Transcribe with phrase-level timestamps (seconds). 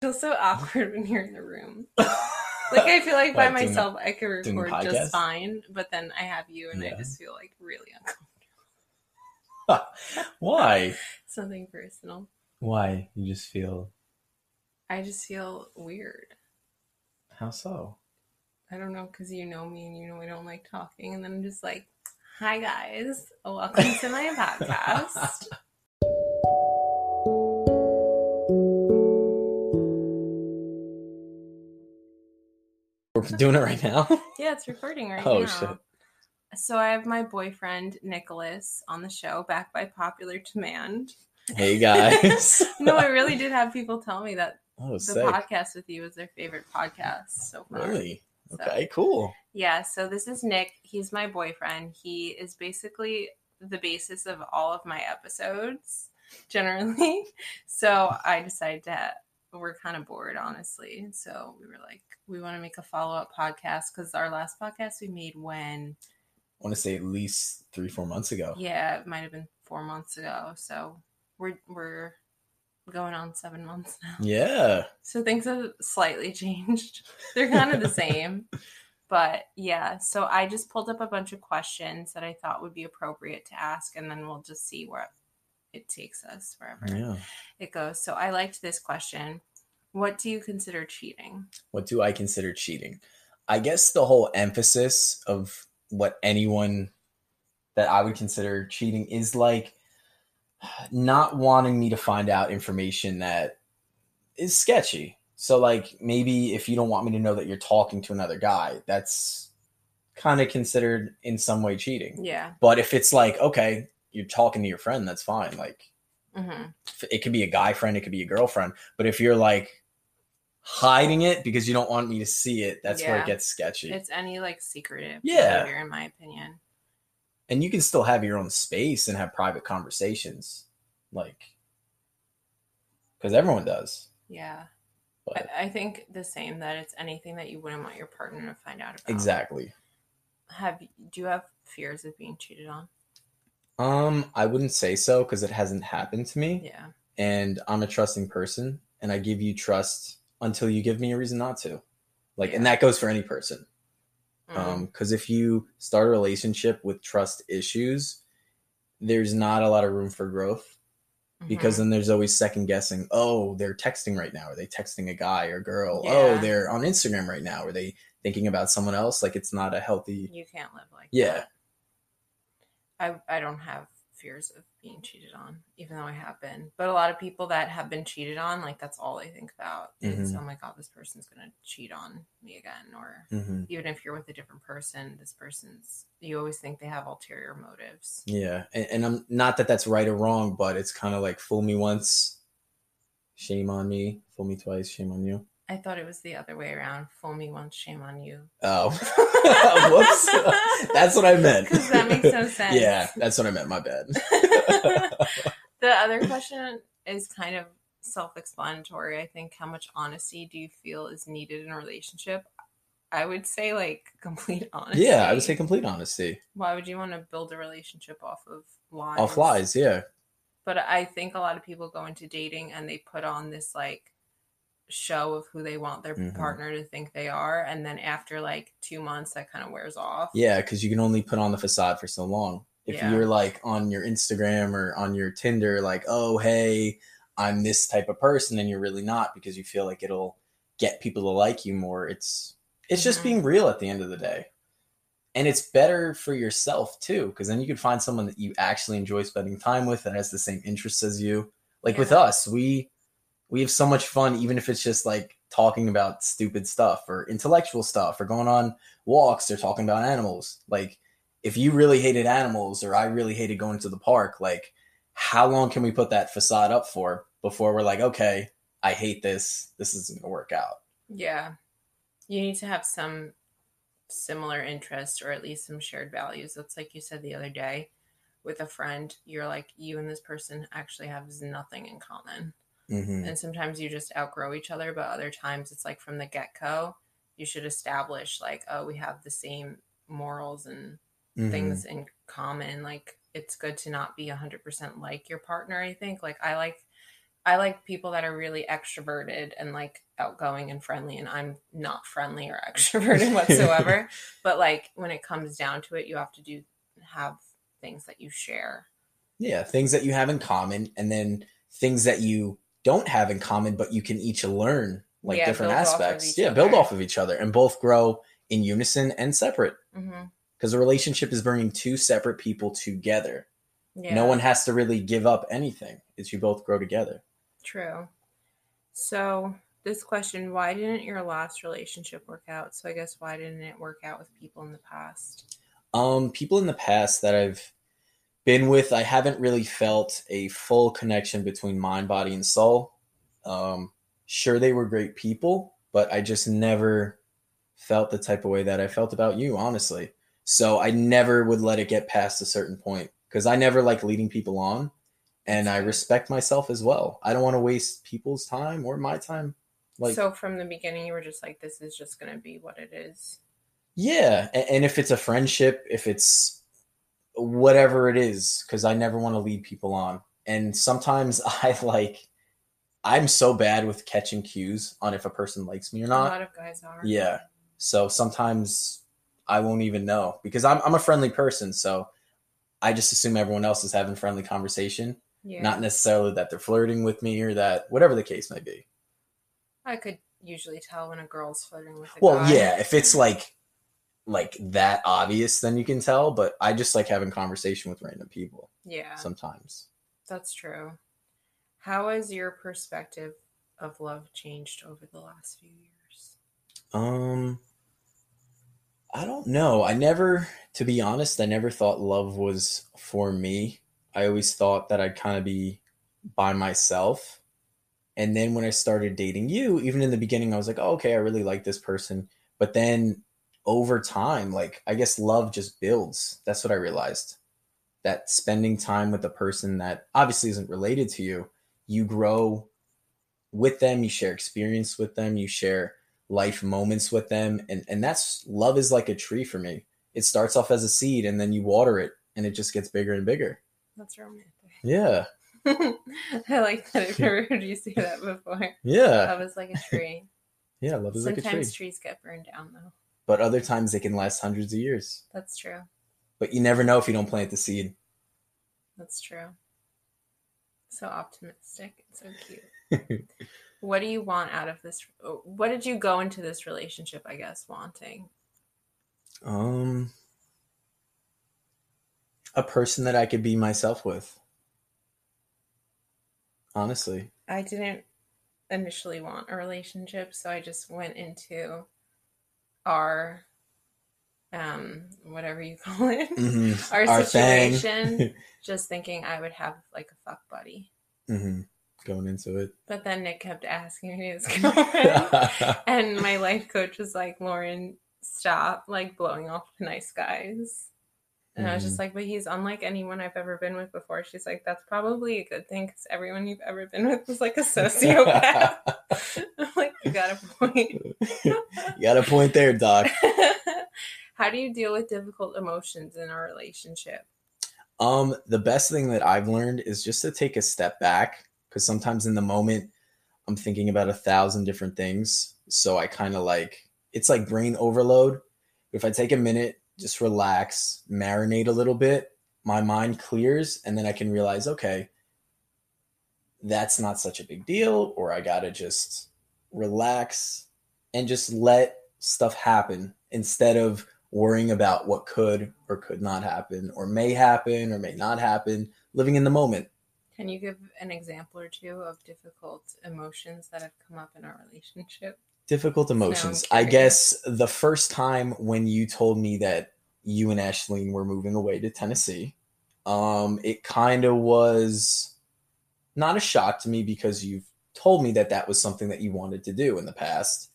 [0.00, 1.86] feels so awkward when you're in the room.
[1.98, 6.12] Like I feel like by Like doing- myself I could record just fine, but then
[6.18, 7.92] I have you and I just feel like really
[9.68, 10.32] uncomfortable.
[10.40, 10.94] Why?
[11.26, 12.28] Something personal.
[12.58, 13.08] Why?
[13.14, 13.90] You just feel
[14.88, 16.26] I just feel weird.
[17.38, 17.96] how so?
[18.70, 21.22] I don't know because you know me and you know I don't like talking, and
[21.24, 21.86] then I'm just like,
[22.40, 25.46] "Hi guys, welcome to my podcast."
[33.38, 34.06] doing it right now.
[34.38, 35.44] Yeah, it's recording right Oh, now.
[35.44, 35.78] Oh shit.
[36.58, 41.12] So I have my boyfriend Nicholas on the show, back by popular demand.
[41.56, 42.62] hey guys.
[42.80, 45.24] No, I really did have people tell me that Oh, the sick.
[45.24, 47.88] podcast with you was their favorite podcast so far.
[47.88, 48.22] Really?
[48.50, 49.32] So- Okay, cool.
[49.54, 50.72] Yeah, so this is Nick.
[50.82, 51.94] He's my boyfriend.
[52.00, 53.30] He is basically
[53.60, 56.10] the basis of all of my episodes,
[56.48, 57.24] generally.
[57.66, 59.12] So I decided to,
[59.58, 61.08] we're kind of bored, honestly.
[61.12, 64.58] So we were like, we want to make a follow up podcast because our last
[64.60, 65.96] podcast we made when,
[66.60, 68.54] I want to say at least three, four months ago.
[68.56, 70.52] yeah, it might have been four months ago.
[70.56, 71.02] So
[71.38, 72.12] we're, we're,
[72.92, 74.14] going on seven months now.
[74.20, 74.84] Yeah.
[75.02, 77.08] So things have slightly changed.
[77.34, 78.44] They're kind of the same.
[79.08, 82.74] But yeah, so I just pulled up a bunch of questions that I thought would
[82.74, 85.08] be appropriate to ask, and then we'll just see where
[85.72, 87.16] it takes us, wherever Yeah.
[87.60, 88.02] it goes.
[88.02, 89.40] So I liked this question.
[89.96, 91.46] What do you consider cheating?
[91.70, 93.00] What do I consider cheating?
[93.48, 96.90] I guess the whole emphasis of what anyone
[97.76, 99.72] that I would consider cheating is like
[100.92, 103.56] not wanting me to find out information that
[104.36, 105.16] is sketchy.
[105.34, 108.38] So, like, maybe if you don't want me to know that you're talking to another
[108.38, 109.48] guy, that's
[110.14, 112.22] kind of considered in some way cheating.
[112.22, 112.52] Yeah.
[112.60, 115.56] But if it's like, okay, you're talking to your friend, that's fine.
[115.56, 115.90] Like,
[116.34, 116.64] hmm
[117.10, 118.74] it could be a guy friend, it could be a girlfriend.
[118.98, 119.82] But if you're like
[120.68, 123.92] hiding it because you don't want me to see it, that's where it gets sketchy.
[123.92, 125.62] It's any like secretive Yeah.
[125.62, 126.58] behavior, in my opinion.
[127.48, 130.64] and you can still have your own space and have private conversations,
[131.12, 131.54] like
[133.18, 134.08] because everyone does.
[134.28, 134.64] Yeah.
[135.24, 138.44] But I, I think the same that it's anything that you wouldn't want your partner
[138.48, 139.08] to find out about.
[139.10, 139.72] exactly.
[140.50, 142.88] Have do you have fears of being cheated on?
[143.78, 146.86] Um, I wouldn't say so because it hasn't happened to me, Yeah.
[147.18, 151.16] and I'm a trusting person, and I give you trust until you give me a
[151.16, 151.82] reason not to.
[152.36, 153.66] Like, and that goes for any person.
[154.50, 154.56] Mhm.
[154.56, 158.22] Um, because if you start a relationship with trust issues,
[159.00, 160.72] there's not a lot of room for growth.
[161.48, 161.78] Because Mhm.
[161.78, 163.06] then there's always second guessing.
[163.10, 164.46] Oh, they're texting right now.
[164.48, 166.00] Are they texting a guy or girl?
[166.04, 166.10] Yeah.
[166.12, 167.62] Oh, they're on Instagram right now.
[167.64, 169.22] Are they thinking about someone else?
[169.22, 170.30] Like it's not a healthy.
[170.32, 171.44] you can't live like Yeah.
[172.98, 173.20] that.
[173.28, 176.70] I I don't have fears of being cheated on, even though I have been.
[176.76, 179.52] But a lot of people that have been cheated on, like that's all they think
[179.58, 180.36] about Mhm.
[180.38, 182.94] oh my god, this person's gonna cheat on me again.
[182.94, 186.86] Or hmm even if you're with a different person, this person's you always think they
[186.86, 188.22] have ulterior motives.
[188.26, 191.38] Yeah, and, and I'm not that that's right or wrong, but it's kind of like
[191.40, 192.38] fool me once,
[193.34, 194.20] shame on me.
[194.36, 195.46] Fool me twice, shame on you.
[195.68, 197.08] I thought it was the other way around.
[197.20, 198.40] Fool me once, shame on you.
[198.62, 198.90] Oh,
[199.90, 200.88] whoops.
[200.92, 201.68] that's what I meant.
[201.68, 202.74] 'Cause that makes no sense.
[202.80, 203.68] Yeah, that's what I meant.
[203.68, 204.06] My bad.
[205.80, 207.64] the other question is kind of
[208.00, 209.20] self-explanatory.
[209.20, 212.44] I think how much honesty do you feel is needed in a relationship?
[213.12, 215.02] I would say like complete honesty.
[215.04, 216.40] Yeah, I would say complete honesty.
[216.54, 219.18] Why would you want to build a relationship off of lies?
[219.18, 220.02] Off lies, yeah.
[220.64, 223.74] But I think a lot of people go into dating and they put on this
[223.74, 224.12] like
[224.88, 226.34] show of who they want their Mhm.
[226.36, 229.96] partner to think they are, and then after like two months, that kind of wears
[229.96, 230.30] off.
[230.34, 232.66] Yeah, because you can only put on the facade for so long.
[232.86, 233.10] If Yeah.
[233.10, 237.00] you're like on your Instagram or on your Tinder, like, oh, hey,
[237.36, 240.38] I'm this type of person, and you're really not because you feel like it'll
[240.78, 242.08] get people to like you more.
[242.08, 242.54] It's
[242.88, 243.22] it's just Mhm.
[243.24, 244.46] being real at the end of the day.
[245.34, 248.96] And it's better for yourself too, because then you can find someone that you actually
[248.96, 251.52] enjoy spending time with that has the same interests as you.
[251.82, 252.90] Like with us, we
[253.48, 257.28] we have so much fun, even if it's just like talking about stupid stuff or
[257.28, 260.58] intellectual stuff or going on walks or talking about animals.
[260.68, 260.98] Like
[261.42, 264.72] if you really hated animals or I really hated going to the park, like
[265.14, 268.48] how long can we put that facade up for before we're like, okay,
[268.82, 269.72] I hate this.
[269.78, 270.76] This isn't gonna work out.
[271.08, 271.52] Yeah.
[272.28, 273.32] You need to have some
[274.08, 276.54] similar interests or at least some shared values.
[276.54, 277.90] That's like you said the other day
[278.44, 279.14] with a friend.
[279.24, 282.52] You're like, you and this person actually have nothing in common.
[282.90, 283.24] Mm-hmm.
[283.24, 286.50] And sometimes you just outgrow each other, but other times it's like from the get
[286.60, 286.96] go,
[287.36, 289.78] you should establish, like, oh, we have the same
[290.08, 290.98] morals and
[291.38, 291.50] Mm-hmm.
[291.50, 292.82] things in common.
[292.82, 296.22] Like, it's good to not be 100% like your partner, I think.
[296.22, 296.78] Like, I like
[297.44, 302.06] I like people that are really extroverted and like outgoing and friendly, and I'm not
[302.06, 304.08] friendly or extroverted whatsoever.
[304.42, 306.62] but like when it comes down to it, you have to do
[307.12, 307.36] have
[307.82, 308.86] things that you share.
[309.38, 313.40] Yeah, things that you have in common, and then things that you don't have in
[313.40, 316.30] common, but you can each learn like Yeah, different of aspects.
[316.30, 319.74] each Yeah, build off of each other and both grow in unison and separate.
[320.56, 323.48] Because a relationship is bringing two separate people together.
[323.96, 326.00] Yeah, No one has to really give up anything.
[326.16, 327.24] It's you both grow together.
[327.64, 328.06] True.
[328.92, 329.52] So
[329.82, 332.76] this question: Why didn't your last relationship work out?
[332.76, 335.58] So I guess why didn't it work out with people in the past?
[335.92, 337.72] Um, people in the past that I've
[338.46, 342.92] been with, I haven't really felt a full connection between mind, body, and soul.
[343.44, 343.90] Um,
[344.24, 347.18] sure, they were great people, but I just never
[347.74, 350.12] felt the type of way that I felt about you, honestly.
[350.44, 354.04] So I never would let it get past a certain point because I never like
[354.04, 354.92] leading people on,
[355.44, 357.18] and I respect myself as well.
[357.24, 359.56] I don't want to waste people's time or my time.
[359.98, 362.58] Like, so from the beginning, you were just like, "This is just going to be
[362.58, 363.40] what it is."
[363.96, 366.62] Yeah, a- and if it's a friendship, if it's
[367.36, 370.20] whatever it is, because I never want to lead people on.
[370.46, 372.18] And sometimes I like,
[373.04, 376.26] I'm so bad with catching cues on if a person likes me or not.
[376.26, 377.00] a lot of guys are.
[377.04, 377.40] Yeah.
[377.78, 379.02] So sometimes
[379.46, 381.72] I won't even know because I'm I'm a friendly person.
[381.72, 382.08] So
[382.82, 385.62] I just assume everyone else is having friendly conversation, Yeah.
[385.62, 388.86] not necessarily that they're flirting with me or that whatever the case may be.
[389.84, 392.52] I could usually tell when a girl's flirting with a Well, guy.
[392.54, 393.54] yeah, if it's like
[394.26, 396.30] like that obvious, then you can tell.
[396.30, 399.88] But I just like having conversation with random people yeah, sometimes.
[400.28, 400.92] that's true.
[401.78, 403.34] How has your perspective
[403.78, 406.38] of love changed over the last few years?
[406.92, 407.60] Um,
[409.14, 409.84] I don't know.
[409.84, 413.80] I never, to be honest, I never thought love was for me.
[414.14, 415.80] I always thought that I'd kind of be
[416.34, 417.40] by myself.
[418.16, 420.92] And then when I started dating you, even in the beginning, I was like, oh,
[420.92, 422.28] okay, I really like this person.
[422.58, 423.22] But then
[423.66, 426.40] over time, like, I guess love just builds.
[426.44, 427.36] That's what I realized.
[428.04, 431.48] That spending time with a person that obviously isn't related to you,
[431.86, 432.68] you grow
[433.52, 435.94] with them, you share experience with them, you share
[436.28, 437.62] life moments with them.
[437.68, 439.84] And, and that's love is like a tree for me.
[440.14, 442.88] It starts off as a seed and then you water it and it just gets
[442.88, 443.60] bigger and bigger.
[443.96, 444.52] That's romantic.
[444.82, 445.24] Yeah.
[446.48, 447.08] I like that.
[447.08, 448.68] I've never heard you say that before.
[448.84, 449.32] Yeah.
[449.32, 450.24] Love is like a tree.
[450.82, 450.96] Yeah.
[450.96, 451.50] Love is like a tree.
[451.50, 452.92] Sometimes trees get burned down, though.
[453.26, 455.24] But other times they can last hundreds of years.
[455.34, 455.80] That's true.
[456.38, 457.94] But you never know if you don't plant the seed.
[458.96, 459.48] That's true.
[460.88, 462.34] So optimistic and
[462.90, 463.30] so cute.
[463.80, 465.04] what do you want out of this?
[465.44, 468.28] What did you go into this relationship, I guess, wanting?
[469.44, 470.10] Um,
[472.54, 474.38] a person that I could be myself with.
[476.74, 477.30] Honestly.
[477.48, 478.04] I didn't
[478.70, 481.84] initially want a relationship, so I just went into
[482.86, 483.44] our
[484.52, 486.92] um whatever you call it Mhm.
[486.92, 488.34] our, Our situation
[488.64, 490.90] just thinking i would have like a fuck buddy
[491.28, 491.62] hmm
[492.04, 492.70] Going into it.
[492.86, 495.28] but then nick kept asking me his girlfriend
[495.88, 500.88] and my life coach was like lauren stop like blowing off the nice guys
[501.56, 501.88] and i was Mm-hmm.
[501.88, 505.38] just like but he's unlike anyone i've ever been with before she's like that's probably
[505.38, 509.56] a good thing because everyone you've ever been with was like a sociopath i'm like
[509.58, 509.65] you
[510.16, 511.14] got a point
[511.44, 511.62] you
[512.02, 513.06] got a point there, Doc.
[514.34, 517.26] how do you deal with difficult emotions in a relationship
[518.00, 521.84] Um, the best thing that I've learned is just to take a step back because
[521.84, 522.90] sometimes in the moment
[523.48, 525.54] I'm thinking about a thousand different things.
[525.68, 528.40] So I kind of like it's like brain overload.
[528.92, 532.30] If I take a minute, just relax, marinate a little bit,
[532.64, 535.08] my mind clears, and then I can realize, okay,
[536.62, 539.28] that's not such a big deal, or I gotta just
[539.72, 540.66] relax
[541.14, 546.90] and just let stuff happen instead of worrying about what could or could not happen,
[546.94, 549.88] or may happen or may not happen, living in the moment.
[550.36, 554.44] Can you give an example or two of difficult emotions that have come up in
[554.44, 555.38] our relationship?
[555.66, 556.64] Difficult emotions.
[556.70, 559.92] I guess the first time when you told me that
[560.22, 562.54] you and Ashleen were moving away to Tennessee,
[563.06, 565.36] um, it kind of was
[566.14, 567.64] not a shock to me because you've
[567.96, 570.70] told me that that was something that you wanted to do in the past.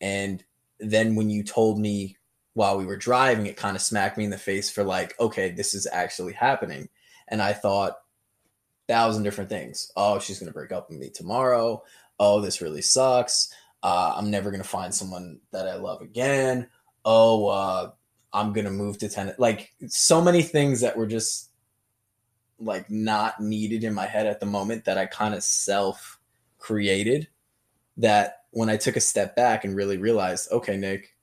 [0.00, 0.42] And
[0.78, 2.16] then when you told me
[2.54, 5.50] while we were driving, it kind of smacked me in the face for like, okay,
[5.50, 6.88] this is actually happening.
[7.28, 7.98] And I thought
[8.88, 9.92] thousand different things.
[9.96, 11.82] Oh, she's gonna break up with me tomorrow.
[12.18, 13.52] Oh, this really sucks.
[13.82, 16.68] Uh, I'm never gonna find someone that I love again.
[17.04, 17.90] Oh, uh,
[18.32, 19.36] I'm gonna move to Tennessee.
[19.38, 21.50] Like so many things that were just
[22.58, 26.19] like not needed in my head at the moment that I kind of self
[26.60, 27.28] created
[27.96, 31.16] that when I took a step back and really realized, okay, Nick,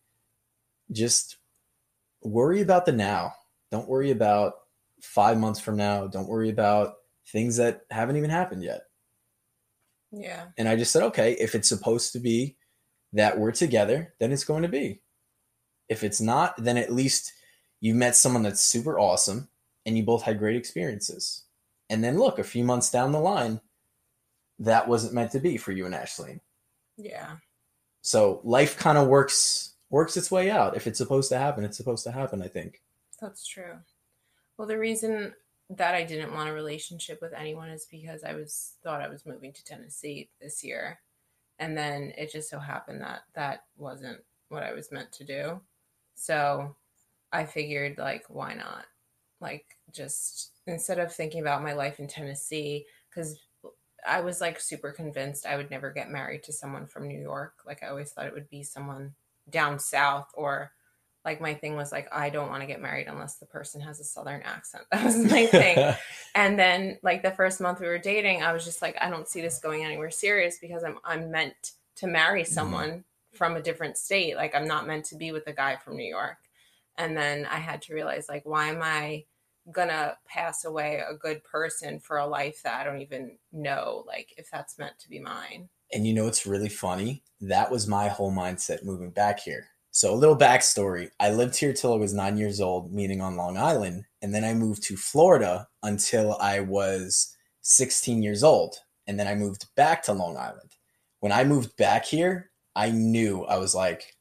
[0.92, 1.38] just
[2.22, 3.34] worry about the now.
[3.72, 4.54] Don't worry about
[5.02, 6.08] five months from now.
[6.08, 6.96] Don't worry about
[7.28, 8.84] things that haven't even happened yet.
[10.12, 10.46] Yeah.
[10.58, 12.56] And I just said, okay, if it's supposed to be
[13.14, 15.02] that we're together, then it's going to be.
[15.90, 17.34] If it's not, then at least
[17.80, 19.50] you've met someone that's super awesome
[19.86, 21.44] and you both had great experiences.
[21.90, 23.62] And then look, a few months down the line,
[24.60, 26.40] that wasn't meant to be for you and Ashley.
[26.98, 27.36] Yeah.
[28.02, 30.76] So life kind of works works its way out.
[30.76, 32.82] If it's supposed to happen, it's supposed to happen, I think.
[33.22, 33.78] That's true.
[34.58, 35.34] Well, the reason
[35.70, 39.26] that I didn't want a relationship with anyone is because I was thought I was
[39.26, 41.00] moving to Tennessee this year.
[41.60, 45.60] And then it just so happened that that wasn't what I was meant to do.
[46.16, 46.76] So
[47.32, 48.86] I figured like why not?
[49.42, 53.40] Like just instead of thinking about my life in Tennessee cuz
[54.06, 57.54] I was like super convinced I would never get married to someone from New York.
[57.66, 59.14] Like I always thought it would be someone
[59.50, 60.72] down south or
[61.26, 64.00] like my thing was like I don't want to get married unless the person has
[64.00, 64.86] a southern accent.
[64.92, 65.94] That was my thing.
[66.36, 69.28] and then like the first month we were dating, I was just like I don't
[69.28, 72.54] see this going anywhere serious because I'm I'm meant to marry Mm-hmm.
[72.54, 74.36] someone from a different state.
[74.36, 76.38] Like I'm not meant to be with a guy from New York.
[76.98, 79.26] And then I had to realize like why am I
[79.72, 84.34] gonna pass away a good person for a life that I don't even know like
[84.38, 85.70] if that's meant to be mine.
[85.94, 87.24] And you know it's really funny?
[87.42, 89.68] That was my whole mindset moving back here.
[89.92, 91.10] So a little backstory.
[91.20, 94.44] I lived here till I was nine years old, meaning on Long Island, and then
[94.44, 98.76] I moved to Florida until I was 16 years old.
[99.08, 100.72] And then I moved back to Long Island.
[101.22, 104.16] When I moved back here, I knew I was like,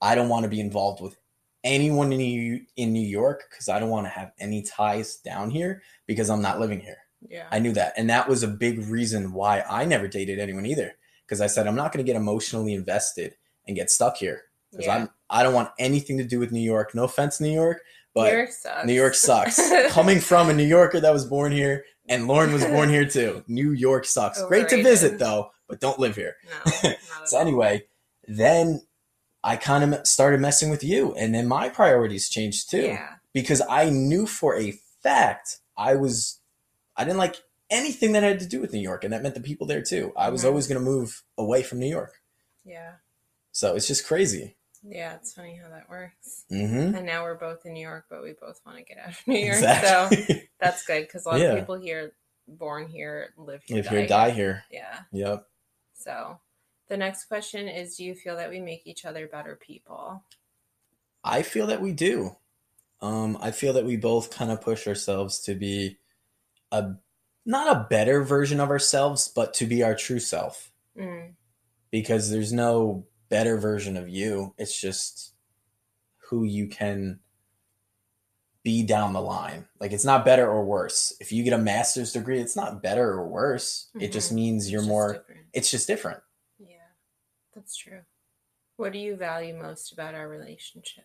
[0.00, 1.17] I don't want to be involved with
[1.64, 5.50] anyone in New, in New York because I don't want to have any ties down
[5.50, 6.98] here because I'm not living here.
[7.28, 7.46] Yeah.
[7.50, 7.94] I knew that.
[7.96, 10.92] And that was a big reason why I never dated anyone either.
[11.26, 13.34] Because I said, I'm not going to get emotionally invested
[13.66, 14.42] and get stuck here.
[14.70, 14.94] Because Yeah.
[14.96, 16.94] I'm I don't want anything to do with New York.
[16.94, 17.82] No offense, New York,
[18.14, 18.86] but New York sucks.
[18.86, 19.72] New York sucks.
[19.92, 23.44] Coming from a New Yorker that was born here, and Lauren was born here too.
[23.48, 24.42] New York sucks.
[24.44, 26.36] Great to visit though, but don't live here.
[26.84, 26.92] no,
[27.26, 27.84] So anyway,
[28.26, 28.80] then
[29.44, 33.14] I kind of started messing with you, and then my priorities changed too Yeah.
[33.32, 36.40] because I knew for a fact I was
[36.96, 37.36] I didn't like
[37.70, 40.12] anything that had to do with New York, and that meant the people there too.
[40.16, 40.46] I was Mhm.
[40.48, 42.20] always going to move away from New York,
[42.64, 42.94] Yeah.
[43.52, 44.56] so it's just crazy.
[44.82, 46.44] Yeah, it's funny how that works.
[46.48, 49.10] hmm And now we're both in New York, but we both want to get out
[49.10, 49.56] of New York.
[49.58, 50.24] Exactly.
[50.24, 51.52] So that's good because a lot Yeah.
[51.52, 52.14] of people here,
[52.48, 54.64] born here, live here, Live here, die here.
[54.70, 55.00] Yeah.
[55.12, 55.46] Yep.
[55.94, 56.40] So
[56.88, 60.22] the next question is Do you feel that we make each other better people?
[61.24, 62.36] I feel that we do.
[63.00, 65.98] Um, I feel that we both kind of push ourselves to be
[66.72, 66.92] a
[67.46, 70.72] not a better version of ourselves, but to be our true self.
[70.98, 71.34] Mm,
[71.90, 74.54] Because there's no better version of you.
[74.58, 75.34] It's just
[76.28, 77.20] who you can
[78.64, 79.66] be down the line.
[79.80, 81.14] Like it's not better or worse.
[81.20, 83.88] If you get a master's degree, it's not better or worse.
[83.98, 84.34] It just Mhm.
[84.34, 86.22] means you're it's more it's just different.
[87.58, 88.00] That's true.
[88.76, 91.04] What do you value most about our relationship?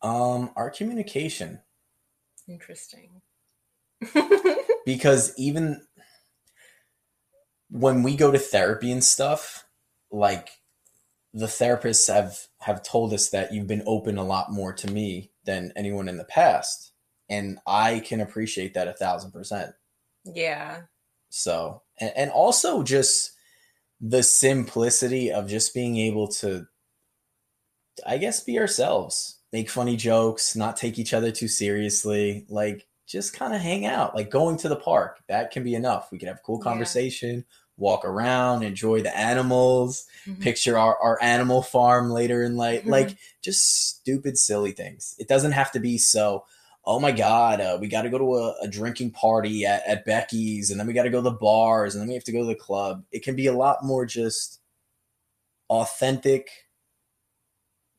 [0.00, 1.60] Um our communication
[2.48, 3.22] Interesting.
[4.84, 5.82] because even
[7.70, 9.64] when we go to therapy and stuff
[10.10, 10.50] like
[11.32, 15.30] the therapists have have told us that you've been open a lot more to me
[15.44, 16.92] than anyone in the past
[17.30, 19.72] and i can appreciate that a thousand percent
[20.24, 20.82] yeah.
[21.30, 23.32] so and, and also just
[24.04, 26.66] the simplicity of just being able to
[28.06, 33.32] i guess be ourselves make funny jokes not take each other too seriously like just
[33.34, 36.28] kind of hang out like going to the park that can be enough we can
[36.28, 36.64] have cool Yeah.
[36.70, 37.44] conversation
[37.76, 40.40] walk around enjoy the animals Mhm.
[40.40, 42.90] picture our, our animal farm later in life Mhm.
[42.90, 46.44] like just stupid silly things it doesn't have to be so
[46.84, 50.04] oh my god uh, we got to go to a, a drinking party at, at
[50.04, 52.32] becky's and then we got to go to the bars and then we have to
[52.32, 54.60] go to the club it can be a lot more just
[55.70, 56.50] authentic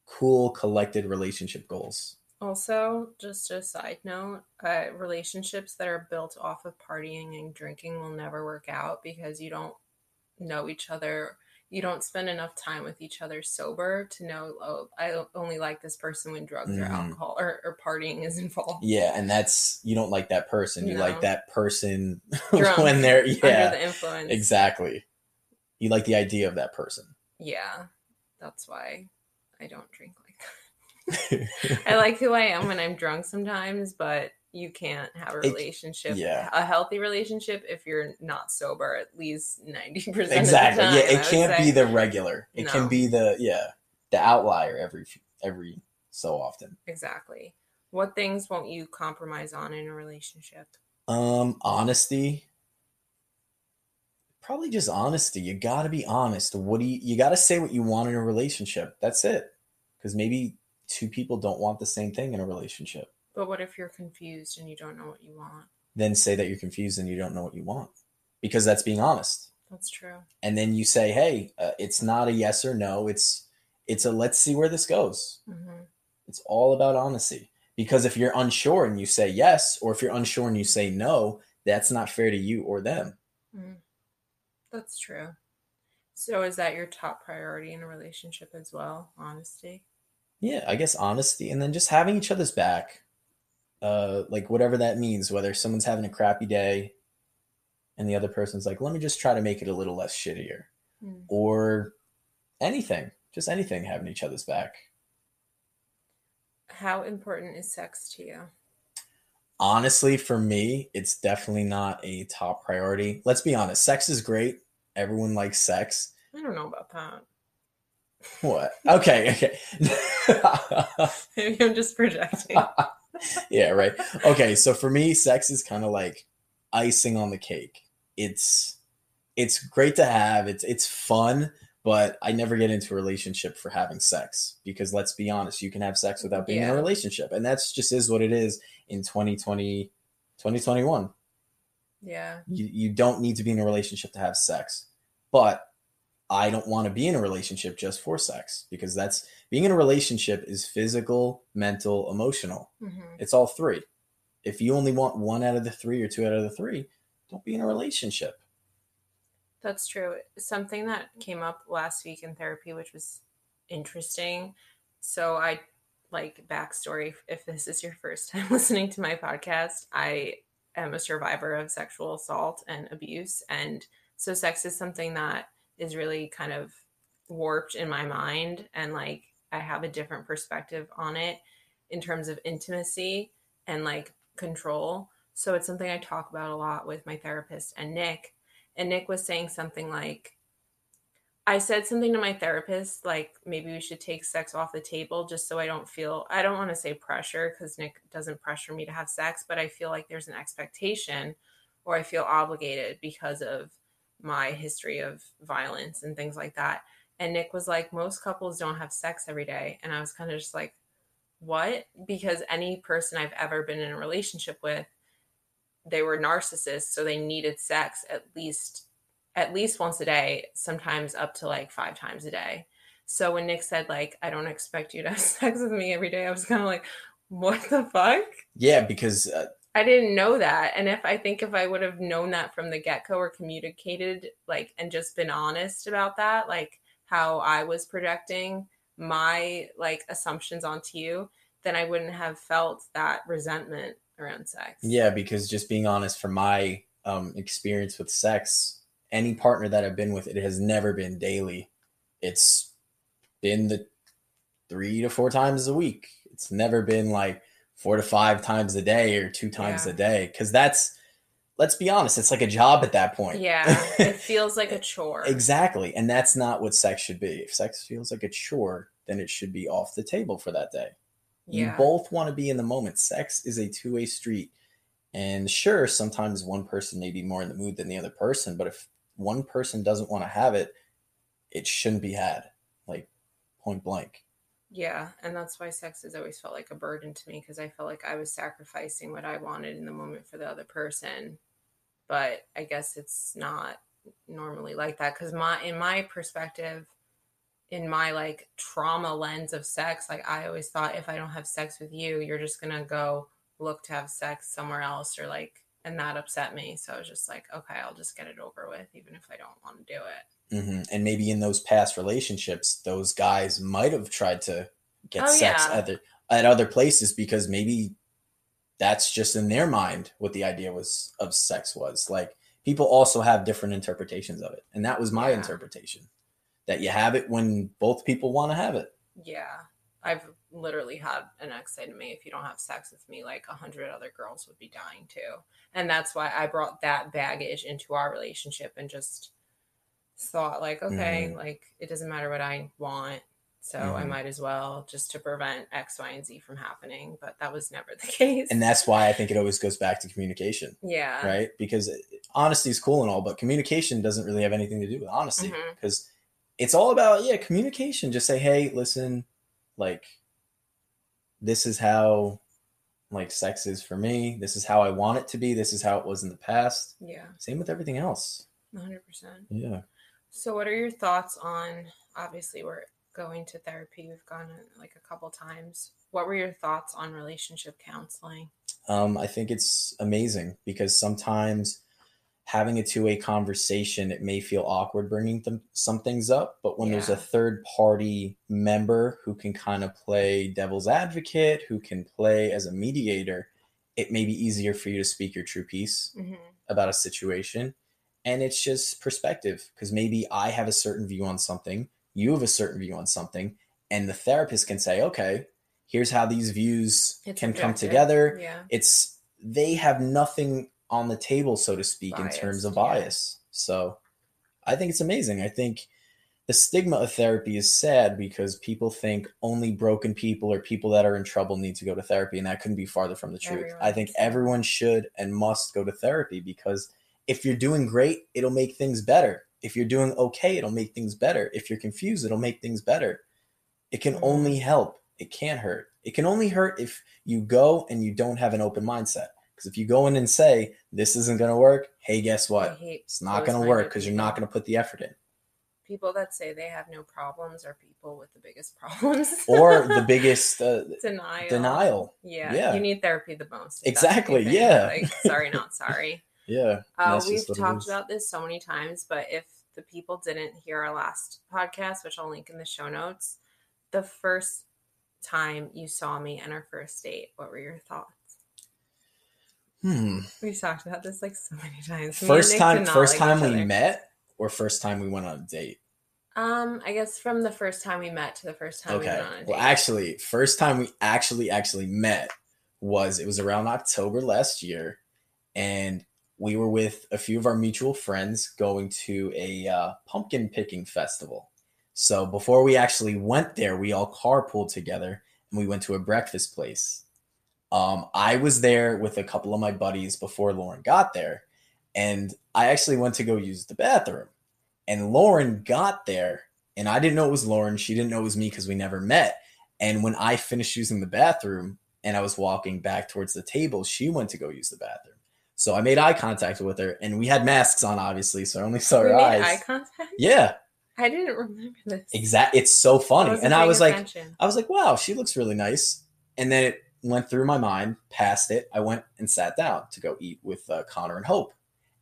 [0.05, 6.65] cool collected relationship goals Also, just a side note, uh, relationships that are built off
[6.65, 9.73] of partying and drinking will never work out because you don't
[10.39, 11.37] know each other.
[11.73, 15.81] You don't spend enough time with each other sober to know, oh, I only like
[15.81, 16.91] this person when drugs or Mhm.
[16.91, 18.83] alcohol or, or partying is involved.
[18.85, 23.33] yeah and that's you don't like that person you like that person when they're Under
[23.47, 24.31] yeah the influence.
[24.31, 25.05] exactly
[25.79, 27.05] you like the idea of that person
[27.39, 27.85] Yeah.
[28.39, 29.07] That's why
[29.59, 31.47] I don't drink like that.
[31.87, 35.51] I like who I am when I'm drunk sometimes, but you can't have a It-
[35.53, 36.49] relationship, yeah.
[36.53, 40.39] a healthy relationship, if you're not sober at least ninety percent.
[40.39, 40.85] exactly.
[40.85, 42.47] Of the time, yeah, it would can't be the regular.
[42.53, 43.71] It can be the yeah
[44.11, 45.05] the outlier every
[45.43, 45.81] every
[46.11, 46.77] so often.
[46.87, 47.55] exactly.
[47.89, 50.67] What things won't you compromise on in a relationship?
[51.07, 52.45] Um, honesty.
[54.41, 55.39] Probably just honesty.
[55.41, 56.53] You got to be honest.
[56.55, 58.97] What do you you got to say what you want in a relationship.
[58.99, 59.51] That's it.
[60.01, 60.57] Cuz maybe
[60.87, 63.12] two people don't want the same thing in a relationship.
[63.35, 65.65] But what if you're confused and you don't know what you want?
[65.95, 67.89] Then say that you're confused and you don't know what you want.
[68.41, 69.51] Because that's being honest.
[69.71, 70.17] That's true.
[70.41, 73.07] And then you say, "Hey, uh, it's not a yes or no.
[73.07, 73.47] It's
[73.87, 75.83] it's a let's see where this goes." hmm
[76.27, 77.49] It's all about honesty.
[77.75, 80.91] Because if you're unsure and you say yes, or if you're unsure and you say
[80.91, 83.17] no, that's not fair to you or them.
[84.71, 85.29] That's true.
[86.13, 89.11] So is that your top priority in a relationship as well?
[89.17, 89.83] Honesty.
[90.39, 93.01] Yeah, I guess honesty and then just having each other's back.
[93.83, 96.93] Uh like whatever that means, whether someone's having a crappy day
[97.97, 100.15] and the other person's like, "Let me just try to make it a little less
[100.15, 100.63] shittier."
[101.03, 101.23] Mm.
[101.27, 101.93] Or
[102.61, 104.75] anything, just anything having each other's back.
[106.69, 108.39] How important is sex to you?
[109.59, 113.21] Honestly, for me, it's definitely not a top priority.
[113.25, 114.59] Let's be honest, sex is great.
[114.95, 116.13] Everyone likes sex.
[116.35, 117.23] I don't know about that.
[118.41, 118.71] What?
[118.87, 119.59] Okay, okay.
[121.37, 122.57] Maybe I'm just projecting.
[123.51, 123.93] yeah, right.
[124.25, 126.25] Okay, so for me, sex is kind of like
[126.71, 127.81] icing on the cake.
[128.17, 128.77] It's
[129.35, 130.47] it's great to have.
[130.47, 131.51] It's it's fun,
[131.83, 135.71] but I never get into a relationship for having sex because let's be honest, you
[135.71, 138.59] can have sex without being in a relationship, and that's just is what it is
[138.89, 139.91] in 2020
[140.37, 141.09] 2021.
[142.01, 142.39] yeah.
[142.47, 144.87] You you don't need to be in a relationship to have sex.
[145.31, 145.65] But
[146.29, 149.71] I don't want to be in a relationship just for sex because that's being in
[149.71, 152.71] a relationship is physical, mental, emotional.
[152.79, 153.83] hmm It's all three.
[154.43, 156.87] If you only want one out of the three or two out of the three,
[157.29, 158.33] don't be in a relationship.
[159.61, 160.15] That's true.
[160.39, 163.19] Something that came up last week in therapy, which was
[163.69, 164.55] interesting.
[165.01, 165.59] So, I
[166.09, 170.37] like backstory if this is your first time listening to my podcast, I
[170.75, 173.43] am a survivor of sexual assault and abuse.
[173.49, 173.85] And
[174.17, 176.73] so, sex is something that is really kind of
[177.29, 178.67] warped in my mind.
[178.73, 181.39] And like, I have a different perspective on it
[181.91, 183.31] in terms of intimacy
[183.67, 185.09] and like control.
[185.35, 188.33] So, it's something I talk about a lot with my therapist and Nick
[188.75, 190.33] and Nick was saying something like,
[191.45, 195.27] I said something to my therapist, like maybe we should take sex off the table
[195.27, 198.73] just so I don't feel, I don't want to say pressure because Nick doesn't pressure
[198.73, 201.35] me to have sex, but I feel like there's an expectation
[201.83, 203.71] or I feel obligated because of
[204.21, 206.83] my history of violence and things like that.
[207.19, 209.79] And Nick was like, most couples don't have sex every day.
[209.83, 210.73] And I was kind of just like,
[211.39, 211.85] what?
[212.07, 214.85] Because any person I've ever been in a relationship with,
[215.85, 218.87] they were narcissists so they needed sex at least
[219.35, 222.65] at least once a day sometimes up to like five times a day
[223.05, 226.09] so when nick said like i don't expect you to have sex with me every
[226.09, 226.85] day i was kind of like
[227.29, 231.53] what the fuck Yeah, because uh, i didn't know that and if i think if
[231.53, 235.87] i would have known that from the get-go or communicated like and just been honest
[235.87, 236.79] about that like
[237.13, 238.65] how i was projecting
[238.97, 241.29] my like assumptions onto you
[241.63, 246.33] then i wouldn't have felt that resentment around sex yeah, because just being honest, from
[246.33, 251.17] my um, experience with sex, any partner that I've been with, it has never been
[251.17, 251.69] daily.
[252.21, 252.71] It's
[253.41, 253.87] been the
[254.69, 256.07] three to four times a week.
[256.31, 257.41] It's never been like
[257.75, 259.93] four to five times a day or two times Yeah.
[259.93, 260.29] a day.
[260.31, 260.95] Because that's,
[261.57, 263.39] let's be honest, it's like a job at that point.
[263.39, 263.65] Yeah,
[263.99, 265.23] it feels like a chore.
[265.25, 265.93] Exactly.
[265.95, 267.43] And that's not what sex should be.
[267.43, 270.71] If sex feels like a chore, then it should be off the table for that
[270.71, 270.89] day.
[271.45, 272.97] You both want to be in the moment.
[272.97, 274.51] Sex is a two way street.
[275.13, 278.57] And sure, sometimes one person may be more in the mood than the other person,
[278.57, 278.87] but if
[279.17, 280.73] one person doesn't want to have it,
[281.51, 282.45] it shouldn't be had.
[282.87, 283.09] Like
[283.61, 284.23] point blank.
[284.71, 287.69] Yeah, and that's why sex has always felt like a burden to me because I
[287.69, 291.37] felt like I was sacrificing what I wanted in the moment for the other person.
[292.07, 293.77] But I guess it's not
[294.27, 296.85] normally like that because my in my perspective,
[297.71, 301.47] in my like trauma lens of sex, like I always thought if I don't have
[301.47, 305.63] sex with you, you're just gonna go look to have sex somewhere else or like
[305.85, 306.77] and that upset me.
[306.77, 309.35] So I was just like, okay, I'll just get it over with, even if I
[309.37, 310.61] don't want to do it.
[310.61, 314.69] hmm And maybe in those past relationships, those guys might have tried to
[315.09, 315.73] get Oh, sex yeah.
[315.73, 317.95] at, the, at other places because maybe
[318.83, 322.09] that's just in their mind what the idea was of sex was.
[322.09, 324.65] Like people also have different interpretations of it.
[324.73, 325.37] And that was my Yeah.
[325.37, 326.09] interpretation
[326.65, 328.93] that you have it when both people want to have it.
[329.23, 329.61] Yeah.
[330.03, 333.23] I've literally had an ex say to me, if you don't have sex with me,
[333.23, 335.41] like a hundred other girls would be dying too.
[335.73, 339.31] And that's why I brought that baggage into our relationship and just
[340.17, 341.37] thought like, okay, Mhm.
[341.37, 343.23] like it doesn't matter what I want.
[343.65, 344.09] So I Mhm.
[344.09, 347.17] might as well just to prevent X, Y, and Z from happening.
[347.21, 348.49] But that was never the case.
[348.51, 351.25] And that's why I think it always goes back to communication, yeah.
[351.25, 351.49] right?
[351.57, 351.89] Because
[352.35, 355.53] honesty is cool and all, but communication doesn't really have anything to do with honesty
[355.75, 356.11] because
[356.57, 358.11] it's all about yeah communication.
[358.11, 359.23] Just say, hey, listen,
[359.77, 360.03] like
[361.39, 362.41] this is how
[363.11, 364.37] like sex is for me.
[364.41, 365.53] This is how I want it to be.
[365.53, 366.95] This is how it was in the past.
[366.99, 367.27] Yeah.
[367.37, 368.47] Same with everything else.
[368.75, 368.99] 100%.
[369.49, 369.83] Yeah.
[370.31, 371.85] So, what are your thoughts on?
[372.15, 374.07] Obviously, we're going to therapy.
[374.09, 374.47] We've gone
[374.79, 375.91] like a couple times.
[376.11, 378.49] What were your thoughts on relationship counseling?
[378.89, 381.81] Um, I think it's amazing because sometimes
[382.45, 386.91] having a two-way conversation, it may feel awkward bringing them some things up, but when
[386.91, 392.51] there's a third party member who can kind of play devil's advocate, who can play
[392.51, 393.47] as a mediator,
[393.95, 396.33] it may be easier for you to speak your true piece Mm-hmm.
[396.67, 397.75] about a situation.
[398.25, 402.43] And it's just perspective because maybe I have a certain view on something, you have
[402.43, 403.55] a certain view on something,
[403.89, 405.45] and the therapist can say, okay,
[405.93, 408.37] here's how these views It's can come together.
[408.41, 408.63] Yeah.
[408.69, 413.03] it's they have nothing on the table so to speak in terms of Biased, yeah.
[413.03, 413.39] bias.
[413.51, 413.97] So
[414.65, 415.41] i think it's amazing.
[415.41, 415.87] I think
[416.47, 421.05] the stigma of therapy is sad because people think only broken people or people that
[421.05, 423.39] are in trouble need to go to therapy and that couldn't be farther from the
[423.39, 423.65] truth.
[423.65, 426.91] Everyone i think everyone should and must go to therapy because
[427.27, 431.15] if you're doing great it'll make things better if you're doing okay it'll make things
[431.15, 433.21] better if you're confused it'll make things better
[433.91, 434.19] it can Mhm.
[434.23, 438.37] only help it can't hurt it can only hurt if you go and you don't
[438.37, 441.55] have an open mindset because if you go in and say this isn't going to
[441.57, 444.65] work hey guess what it's not going to work because you're not going to put
[444.65, 445.13] the effort in
[445.85, 449.43] People that say they have no problems are people with the biggest problems.
[449.49, 451.49] or the biggest uh, denial.
[451.49, 452.53] denial Yeah.
[452.53, 452.73] Yeah.
[452.73, 453.85] You need therapy the most.
[453.85, 454.85] if that's what Exactly, yeah.
[454.87, 456.23] Like, sorry, not sorry.
[456.47, 459.43] yeah Uh, we've just what it talked about this so many times, but if
[459.75, 463.37] the people didn't hear our last podcast, which I'll link in the show notes,
[463.91, 464.63] the first
[465.23, 468.07] time you saw me and our first date, what were your thoughts?
[469.81, 470.19] hmm.
[470.41, 472.17] We've talked about this like so many times.
[472.17, 473.65] First time first like time we other.
[473.65, 475.79] met or first time we went on a date
[476.35, 479.17] Um, I guess from the first time we met to the first time we okay
[479.17, 479.47] went on a date.
[479.47, 482.31] well actually first time we actually actually met
[482.81, 484.99] was it was around october last year
[485.55, 486.05] and
[486.43, 490.85] we were with a few of our mutual friends going to a uh, pumpkin picking
[490.85, 491.49] festival
[491.93, 495.99] so before we actually went there we all carpooled together and we went to a
[495.99, 497.03] breakfast place
[497.71, 501.43] um, i was there with a couple of my buddies before lauren got there
[501.95, 504.27] and i actually went to go use the bathroom
[504.87, 506.43] and lauren got there
[506.75, 507.77] and I didn't know it was Lauren.
[507.77, 509.41] She didn't know it was me because we never met.
[509.79, 513.83] And when I finished using the bathroom and I was walking back towards the table,
[513.83, 515.15] she went to go use the bathroom.
[515.63, 518.63] So I made eye contact with her, and we had masks on, obviously, so I
[518.63, 519.41] only saw we her made eyes.
[519.45, 520.11] eye contact.
[520.17, 520.55] yeah,
[520.97, 522.09] I didn't remember this.
[522.11, 522.53] exact.
[522.53, 524.13] It's so funny, wasn't and I was like.
[524.41, 526.03] I was like, wow, she looks really nice.
[526.37, 528.69] And then it went through my mind, passed it.
[528.73, 531.53] I went and sat down to go eat with uh, Connor and Hope.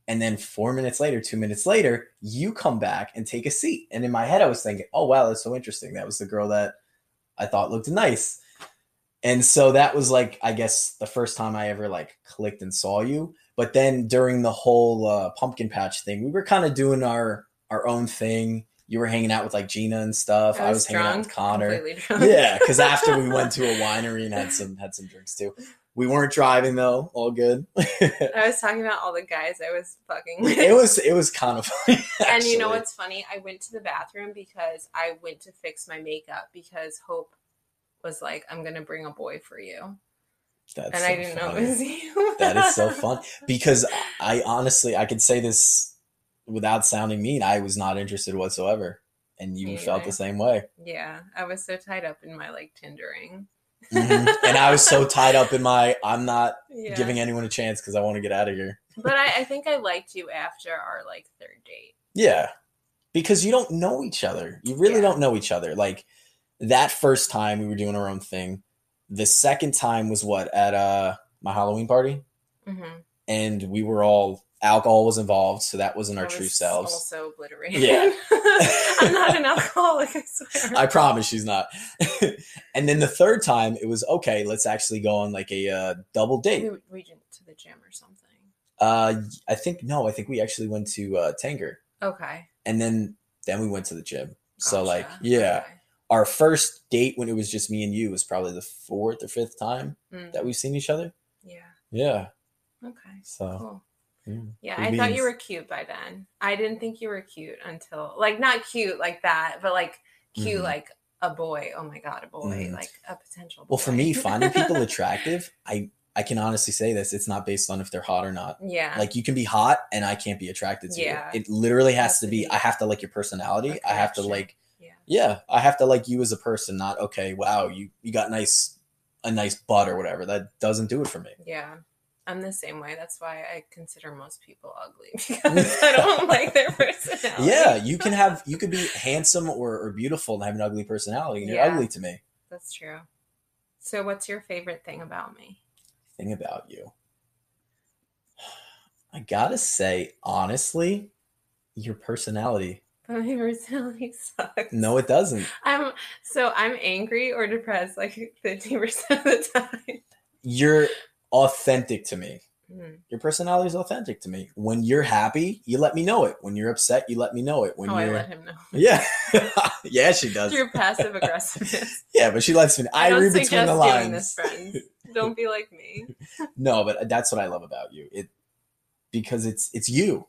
[0.07, 3.89] And then four minutes later, two minutes later, you come back and take a seat.
[3.91, 5.93] And in my head, I was thinking, oh, wow, that's so interesting.
[5.93, 6.73] That was the girl that
[7.37, 8.41] I thought looked nice.
[9.21, 12.73] And so that was like, I guess, the first time I ever like clicked and
[12.73, 13.35] saw you.
[13.57, 17.45] But then during the whole uh, pumpkin patch thing, we were kind of doing our
[17.69, 18.65] our own thing.
[18.87, 20.59] You were hanging out with like Gina and stuff.
[20.59, 21.81] I was, hanging out with Connor.
[22.19, 25.55] Yeah, because after we went to a winery and had some had some drinks too.
[25.93, 27.11] We weren't driving though.
[27.13, 27.67] All good.
[27.77, 30.57] I was talking about all the guys I was fucking with.
[30.57, 32.03] it was it was kind of funny.
[32.29, 33.25] and you know what's funny?
[33.33, 37.35] I went to the bathroom because I went to fix my makeup because Hope
[38.03, 39.97] was like, "I'm gonna bring a boy for you,"
[40.75, 42.35] That's and so I didn't know it was you.
[42.39, 43.85] That is so fun because
[44.19, 45.95] I honestly I could say this
[46.45, 47.43] without sounding mean.
[47.43, 49.01] I was not interested whatsoever,
[49.39, 50.63] and you felt the same way.
[50.83, 53.45] yeah, I was so tied up in my like Tindering.
[53.91, 54.27] Mhm.
[54.43, 56.95] And I was so tied up in my I'm not Yeah.
[56.95, 58.79] giving anyone a chance because I want to get out of here.
[58.97, 61.95] but I, I think I liked you after our like third date.
[62.13, 62.49] Yeah.
[63.13, 64.61] Because you don't know each other.
[64.63, 65.01] You really Yeah.
[65.01, 65.73] don't know each other.
[65.75, 66.05] Like
[66.59, 68.61] that first time we were doing our own thing.
[69.11, 72.23] The second time was what at uh my Halloween party
[72.65, 72.83] hmm
[73.27, 76.91] and we were all alcohol was involved, so that wasn't our I true selves.
[76.91, 77.81] Also obliterated.
[77.81, 78.11] Yeah.
[78.31, 80.09] I'm not an alcoholic.
[80.15, 80.77] I swear.
[80.77, 81.67] I promise she's not.
[82.75, 85.95] and then the third time it was okay, let's actually go on like a uh,
[86.13, 86.63] double date.
[86.63, 88.27] we, we went to the gym or something.
[88.79, 92.47] Uh I think no, I think we actually went to uh Tanger Okay.
[92.65, 94.35] and then then we went to the gym.
[94.57, 95.63] So like yeah.
[95.63, 95.73] Okay.
[96.11, 99.27] Our first date when it was just me and you was probably the fourth or
[99.27, 101.13] fifth time Mm, that we've seen each other.
[101.41, 101.61] yeah.
[101.89, 102.27] Yeah.
[102.85, 103.19] Okay.
[103.23, 103.83] So Cool.
[104.27, 104.41] yeah.
[104.61, 106.27] Yeah, I thought you were cute by then.
[106.39, 109.99] I didn't think you were cute until like not cute like that, but like
[110.35, 110.63] cute Mhm.
[110.63, 110.89] like
[111.21, 111.71] a boy.
[111.77, 112.73] Oh my god, a boy, Mhm.
[112.73, 113.65] like a potential.
[113.69, 117.69] Well, for me, finding people attractive, I I can honestly say this: it's not based
[117.69, 118.57] on if they're hot or not.
[118.61, 121.29] yeah, Like you can be hot and I can't be attracted to Yeah.
[121.33, 121.39] you.
[121.39, 122.45] It literally has to be.
[122.49, 123.79] I have to like your personality.
[123.85, 124.57] I have to like.
[125.11, 126.77] Yeah, Yeah, I have to like you as a person.
[126.77, 127.33] Not okay.
[127.33, 128.77] Wow, you you got nice
[129.23, 130.25] a nice butt or whatever.
[130.25, 131.31] That doesn't do it for me.
[131.45, 131.75] yeah.
[132.27, 132.95] I'm the same way.
[132.95, 137.43] That's why I consider most people ugly because I don't like their personality.
[137.43, 140.83] Yeah, you can have you could be handsome or, or beautiful and have an ugly
[140.83, 142.21] personality, and you're ugly to me.
[142.49, 142.99] that's true.
[143.79, 145.59] So, what's your favorite thing about me?
[146.15, 146.91] Thing about you,
[149.13, 151.09] I gotta say honestly,
[151.75, 152.83] your personality.
[153.37, 154.73] Personality sucks.
[154.73, 155.45] No, it doesn't.
[155.63, 155.91] I'm
[156.23, 160.01] so I'm angry or depressed like 50% of the time.
[160.43, 160.87] You're
[161.31, 162.41] authentic to me.
[162.73, 162.99] Mm.
[163.09, 164.49] Your personality is authentic to me.
[164.55, 166.37] When you're happy, you let me know it.
[166.41, 167.73] When you're upset, you let me know it.
[167.75, 168.53] When oh, you're let him know.
[168.71, 169.03] yeah,
[169.83, 170.53] yeah, she does.
[170.53, 172.03] Through passive aggressiveness.
[172.13, 172.87] Yeah, but she lets me.
[172.93, 174.37] I, I, read between the lines.
[175.13, 176.05] Don't be like me.
[176.55, 178.07] No, but that's what I love about you.
[178.11, 178.29] It
[179.11, 180.27] because it's it's you.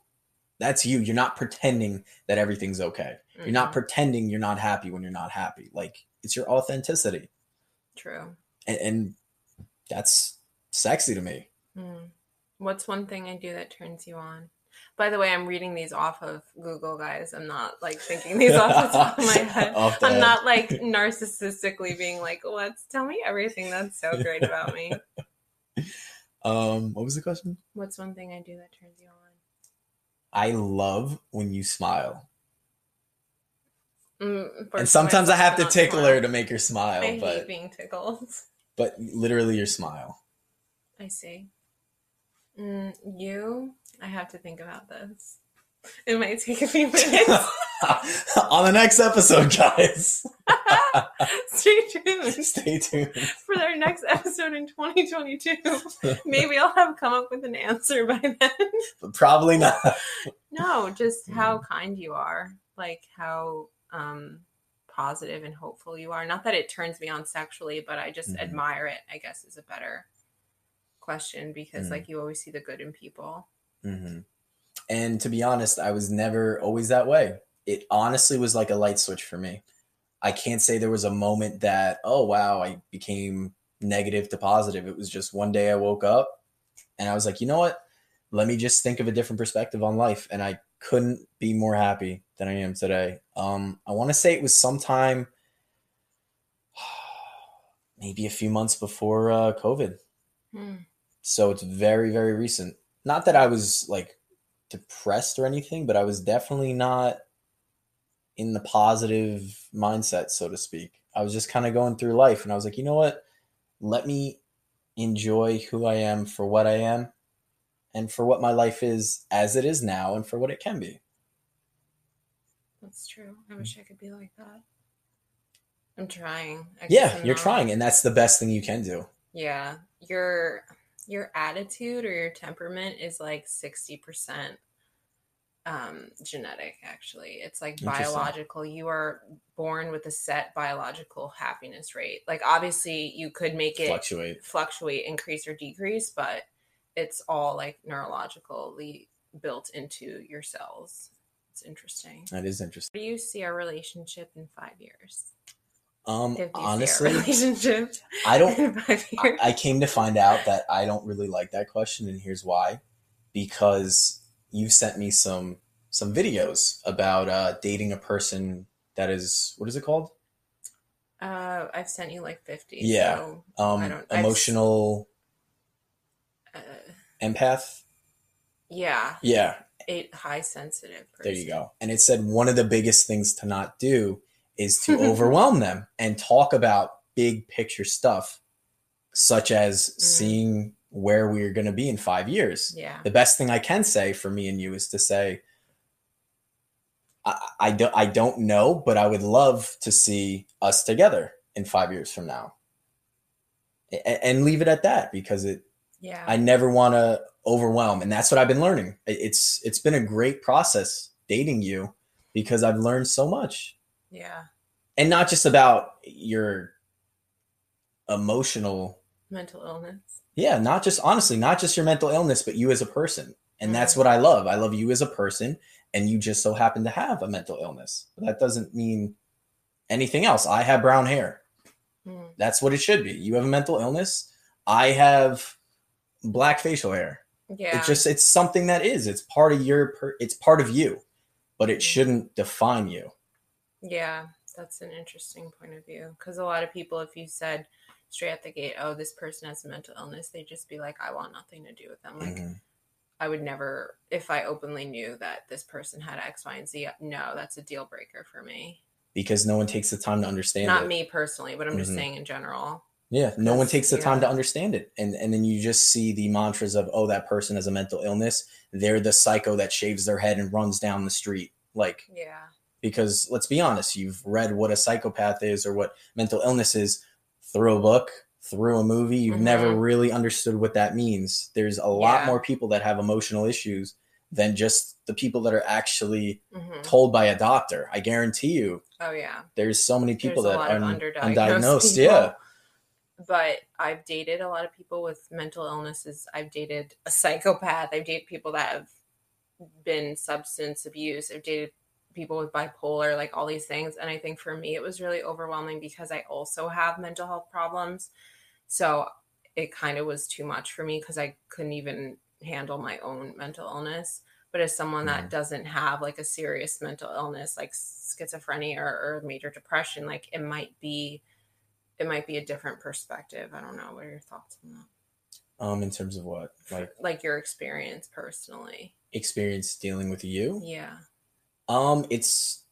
[0.62, 1.00] That's you.
[1.00, 3.16] You're not pretending that everything's okay.
[3.36, 3.72] You're not Mhm.
[3.72, 5.70] pretending you're not happy when you're not happy.
[5.72, 7.28] Like it's your authenticity,
[7.96, 8.36] true.
[8.68, 9.14] and, and
[9.90, 10.38] that's
[10.70, 11.48] sexy to me.
[11.76, 12.10] Mm.
[12.58, 14.48] What's one thing I do that turns you on?
[14.96, 17.34] By the way, I'm reading these off of Google, guys.
[17.34, 19.74] I'm not like thinking these off the top of my head.
[19.74, 20.20] I'm head.
[20.20, 24.92] not like narcissistically being like, "Let's tell me everything that's so great about me."
[26.44, 27.56] Um, what was the question?
[27.74, 29.21] What's one thing I do that turns you on?
[30.32, 32.28] I love when you smile,
[34.20, 36.14] Mm, and sometimes I have to tickle smile.
[36.14, 37.02] her to make her smile.
[37.02, 38.28] I hate being tickled.
[38.76, 40.22] but literally your smile.
[41.00, 41.48] I see.
[42.58, 45.38] Mm, you, I have to think about this.
[46.06, 47.28] It might take a few minutes.
[48.50, 50.24] On the next episode, guys,
[51.48, 53.12] Stay tuned stay tuned.
[53.44, 55.56] for our next episode in 2022.
[56.24, 58.50] Maybe I'll have come up with an answer by then.
[59.00, 59.74] But probably not.
[60.52, 61.68] No, just how Mm.
[61.68, 64.40] kind you are, like how um,
[64.88, 66.24] positive and hopeful you are.
[66.24, 68.40] Not that it turns me on sexually, but I just Mhm.
[68.40, 68.98] admire it.
[69.12, 70.06] I guess is a better
[71.00, 71.90] question because Mhm.
[71.90, 73.48] like you always see the good in people.
[73.82, 74.20] hmm
[74.88, 77.38] And to be honest, I was never always that way.
[77.66, 79.62] It honestly was like a light switch for me.
[80.20, 84.86] I can't say there was a moment that, oh, wow, I became negative to positive.
[84.86, 86.28] It was just one day I woke up
[86.98, 87.80] and I was like, you know what?
[88.30, 90.28] Let me just think of a different perspective on life.
[90.30, 93.20] And I couldn't be more happy than I am today.
[93.36, 95.26] Um, I want to say it was sometime,
[97.98, 99.96] maybe a few months before uh, COVID.
[100.54, 100.74] Hmm.
[101.22, 102.76] So it's very, very recent.
[103.04, 104.16] Not that I was like
[104.72, 107.18] depressed or anything, but I was definitely not
[108.36, 109.42] in the positive
[109.74, 111.00] mindset, so to speak.
[111.14, 113.24] I was just kind of going through life and I was like, you know what?
[113.80, 114.40] Let me
[114.96, 117.12] enjoy who I am for what I am
[117.94, 120.80] and for what my life is as it is now and for what it can
[120.80, 121.00] be.
[122.80, 123.36] That's true.
[123.50, 124.60] I wish I could be like that.
[125.98, 126.66] I'm trying.
[126.88, 127.42] Yeah, I'm you're not.
[127.42, 129.06] trying, and that's the best thing you can do.
[129.34, 129.76] Yeah,
[130.08, 130.64] your
[131.06, 134.58] your attitude or your temperament is like sixty percent
[135.64, 136.76] um genetic.
[136.82, 138.64] Actually, it's like biological.
[138.64, 139.22] You are
[139.56, 142.22] born with a set biological happiness rate.
[142.26, 144.44] Like obviously, you could make it Fluctuate.
[144.44, 146.42] fluctuate, increase or decrease, but
[146.96, 149.06] it's all like neurologically
[149.40, 151.10] built into your cells.
[151.52, 152.26] It's interesting.
[152.30, 152.98] That is interesting.
[152.98, 155.24] Where do you see our relationship in five years?
[156.04, 157.94] Um, If you see our honestly, relationship
[158.26, 159.38] I don't I.
[159.42, 162.80] I came to find out that I don't really like that question, and here's why:
[163.32, 165.58] because you sent me some
[165.90, 170.10] some videos about uh, dating a person that is what is it called?
[171.20, 172.78] Uh, I've sent you like fifty.
[172.82, 173.16] Yeah.
[173.16, 175.08] So, Um, I don't- emotional
[176.54, 176.58] uh,
[177.22, 177.82] empath.
[178.68, 179.54] yeah, Yeah,
[179.88, 181.10] a high sensitive.
[181.12, 181.24] Person.
[181.24, 181.72] there you go.
[181.80, 184.20] And it said one of the biggest things to not do
[184.58, 188.40] is to overwhelm them and talk about big picture stuff,
[189.14, 190.00] such as Mm.
[190.00, 192.74] seeing where we're going to be in five years.
[192.76, 193.00] Yeah.
[193.02, 195.40] the best thing I can say for me and you is to say,
[197.24, 201.64] I, I, don't, I don't know, but I would love to see us together in
[201.64, 202.54] five years from now.
[203.92, 205.62] A- And leave it at that because it.
[206.00, 206.24] Yeah.
[206.26, 208.96] I never want to overwhelm, and that's what I've been learning.
[209.06, 211.94] It's it's been a great process dating you
[212.34, 213.76] because I've learned so much.
[214.12, 214.44] Yeah.
[214.96, 216.70] and not just about your
[218.08, 218.98] emotional
[219.30, 220.00] Mental illness.
[220.34, 223.74] yeah not just honestly not just your mental illness but you as a person and
[223.74, 223.98] that's Mhm.
[223.98, 225.58] what i love i love you as a person
[225.94, 229.14] and you just so happen to have a mental illness but that doesn't mean
[229.88, 231.40] anything else i have brown hair
[232.06, 232.30] Mm.
[232.36, 234.30] that's what it should be you have a mental illness
[234.66, 235.56] i have
[236.24, 237.20] black facial hair
[237.56, 237.78] Yeah.
[237.78, 241.00] it just it's something that is it's part of your per, it's part of you
[241.58, 241.82] but it Mhm.
[241.82, 243.12] shouldn't define you
[243.82, 246.14] Yeah, that's an interesting point of view.
[246.18, 247.66] Because a lot of people, if you said
[248.10, 251.00] straight at the gate, "Oh, this person has a mental illness," they'd just be like,
[251.00, 252.60] "I want nothing to do with them." Like, Mhm.
[253.20, 256.88] I would never, if I openly knew that this person had X, Y, and Z.
[257.00, 258.84] No, that's a deal breaker for me.
[259.14, 261.90] because no one takes the time to understand Not it me personally, but I'm just
[261.92, 261.96] Mhm.
[261.96, 262.86] saying in general.
[263.10, 264.92] Yeah, no one takes the time to understand it.
[264.96, 268.00] And and then you just see the mantras of, oh, that person has a mental
[268.02, 268.44] illness.
[268.72, 271.52] They're the psycho that shaves their head and runs down the street.
[271.74, 272.48] Like, Yeah.
[272.82, 277.04] Because let's be honest, you've read what a psychopath is or what mental illness is
[277.52, 278.10] through a book,
[278.42, 279.18] through a movie.
[279.18, 279.80] You've never Mhm.
[279.80, 281.50] really understood what that means.
[281.54, 282.26] There's a lot Yeah.
[282.26, 283.94] more people that have emotional issues
[284.32, 287.88] than just the people that are actually hmm told by a doctor.
[287.92, 289.42] I guarantee you, Oh yeah.
[289.56, 291.94] there's so many people There's that are un- undiagnosed.
[291.96, 292.04] people.
[292.04, 292.34] Yeah.
[293.28, 296.26] But I've dated a lot of people with mental illnesses.
[296.34, 297.90] I've dated a psychopath.
[297.92, 298.88] I've dated people that have
[299.84, 301.30] been substance abuse.
[301.30, 301.72] I've dated
[302.14, 303.96] people with bipolar, like all these things.
[303.96, 307.50] And I think for me, it was really overwhelming because I also have mental health
[307.50, 308.10] problems.
[308.68, 309.08] So
[309.56, 313.36] it kind of was too much for me because I couldn't even handle my own
[313.36, 314.22] mental illness.
[314.52, 315.30] But as someone that Mhm.
[315.30, 318.86] doesn't have like a serious mental illness, like schizophrenia or,
[319.18, 321.22] or major depression, like it might be,
[321.98, 323.54] it might be a different perspective.
[323.54, 323.94] I don't know.
[323.94, 324.86] What are your thoughts on that?
[325.58, 326.54] Um, in terms of what?
[326.70, 328.96] Like Like your experience personally.
[329.12, 330.60] experience dealing with you?
[330.64, 330.98] Yeah.
[331.68, 332.64] Um, it's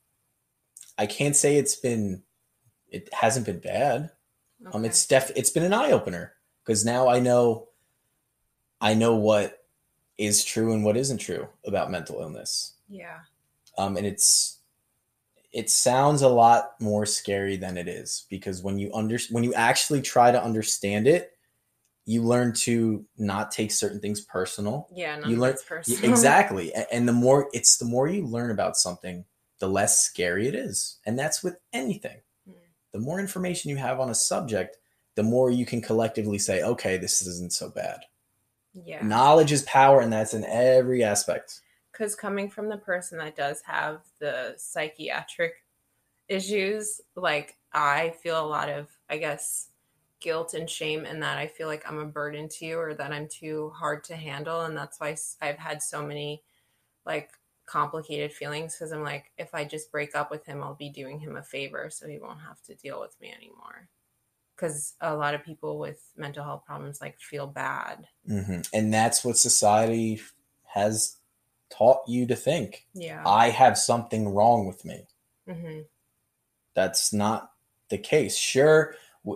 [0.98, 2.22] I can't say it's been
[2.88, 4.10] it hasn't been bad.
[4.72, 7.68] Um, it's def it's been an eye opener because now I know
[8.80, 9.64] I know what
[10.18, 12.74] is true and what isn't true about mental illness.
[12.88, 13.20] yeah.
[13.78, 14.58] Um, and it's
[15.52, 19.54] it sounds a lot more scary than it is because when you under when you
[19.54, 21.32] actually try to understand it,
[22.10, 25.16] you learn to not take certain things personal Yeah.
[25.28, 26.10] You learn- of it's Yeah, personal.
[26.10, 29.24] exactly and the more it's the more you learn about something
[29.60, 32.54] the less scary it is and that's with anything Mm.
[32.92, 34.78] the more information you have on a subject
[35.14, 38.00] the more you can collectively say okay this isn't so bad
[38.72, 39.02] Yeah.
[39.06, 41.60] knowledge is power and that's in every aspect
[41.92, 45.54] because coming from the person that does have the psychiatric
[46.28, 49.69] issues like i feel a lot of i guess
[50.20, 53.12] guilt and shame and that i feel like i'm a burden to you or that
[53.12, 56.42] i'm too hard to handle and that's why I've had so many
[57.06, 57.30] like
[57.66, 61.18] complicated feelings because i'm like if i just break up with him i'll be doing
[61.20, 63.88] him a favor so he won't have to deal with me anymore.
[64.56, 68.06] Because a lot of people with mental health problems like feel bad.
[68.28, 68.68] Mhm.
[68.74, 70.20] and that's what society
[70.64, 71.16] has
[71.70, 72.86] taught you to think.
[72.92, 73.22] Yeah.
[73.26, 75.06] I have something wrong with me.
[75.48, 75.80] Hmm
[76.74, 77.52] that's not
[77.88, 78.36] the case.
[78.36, 78.94] Sure,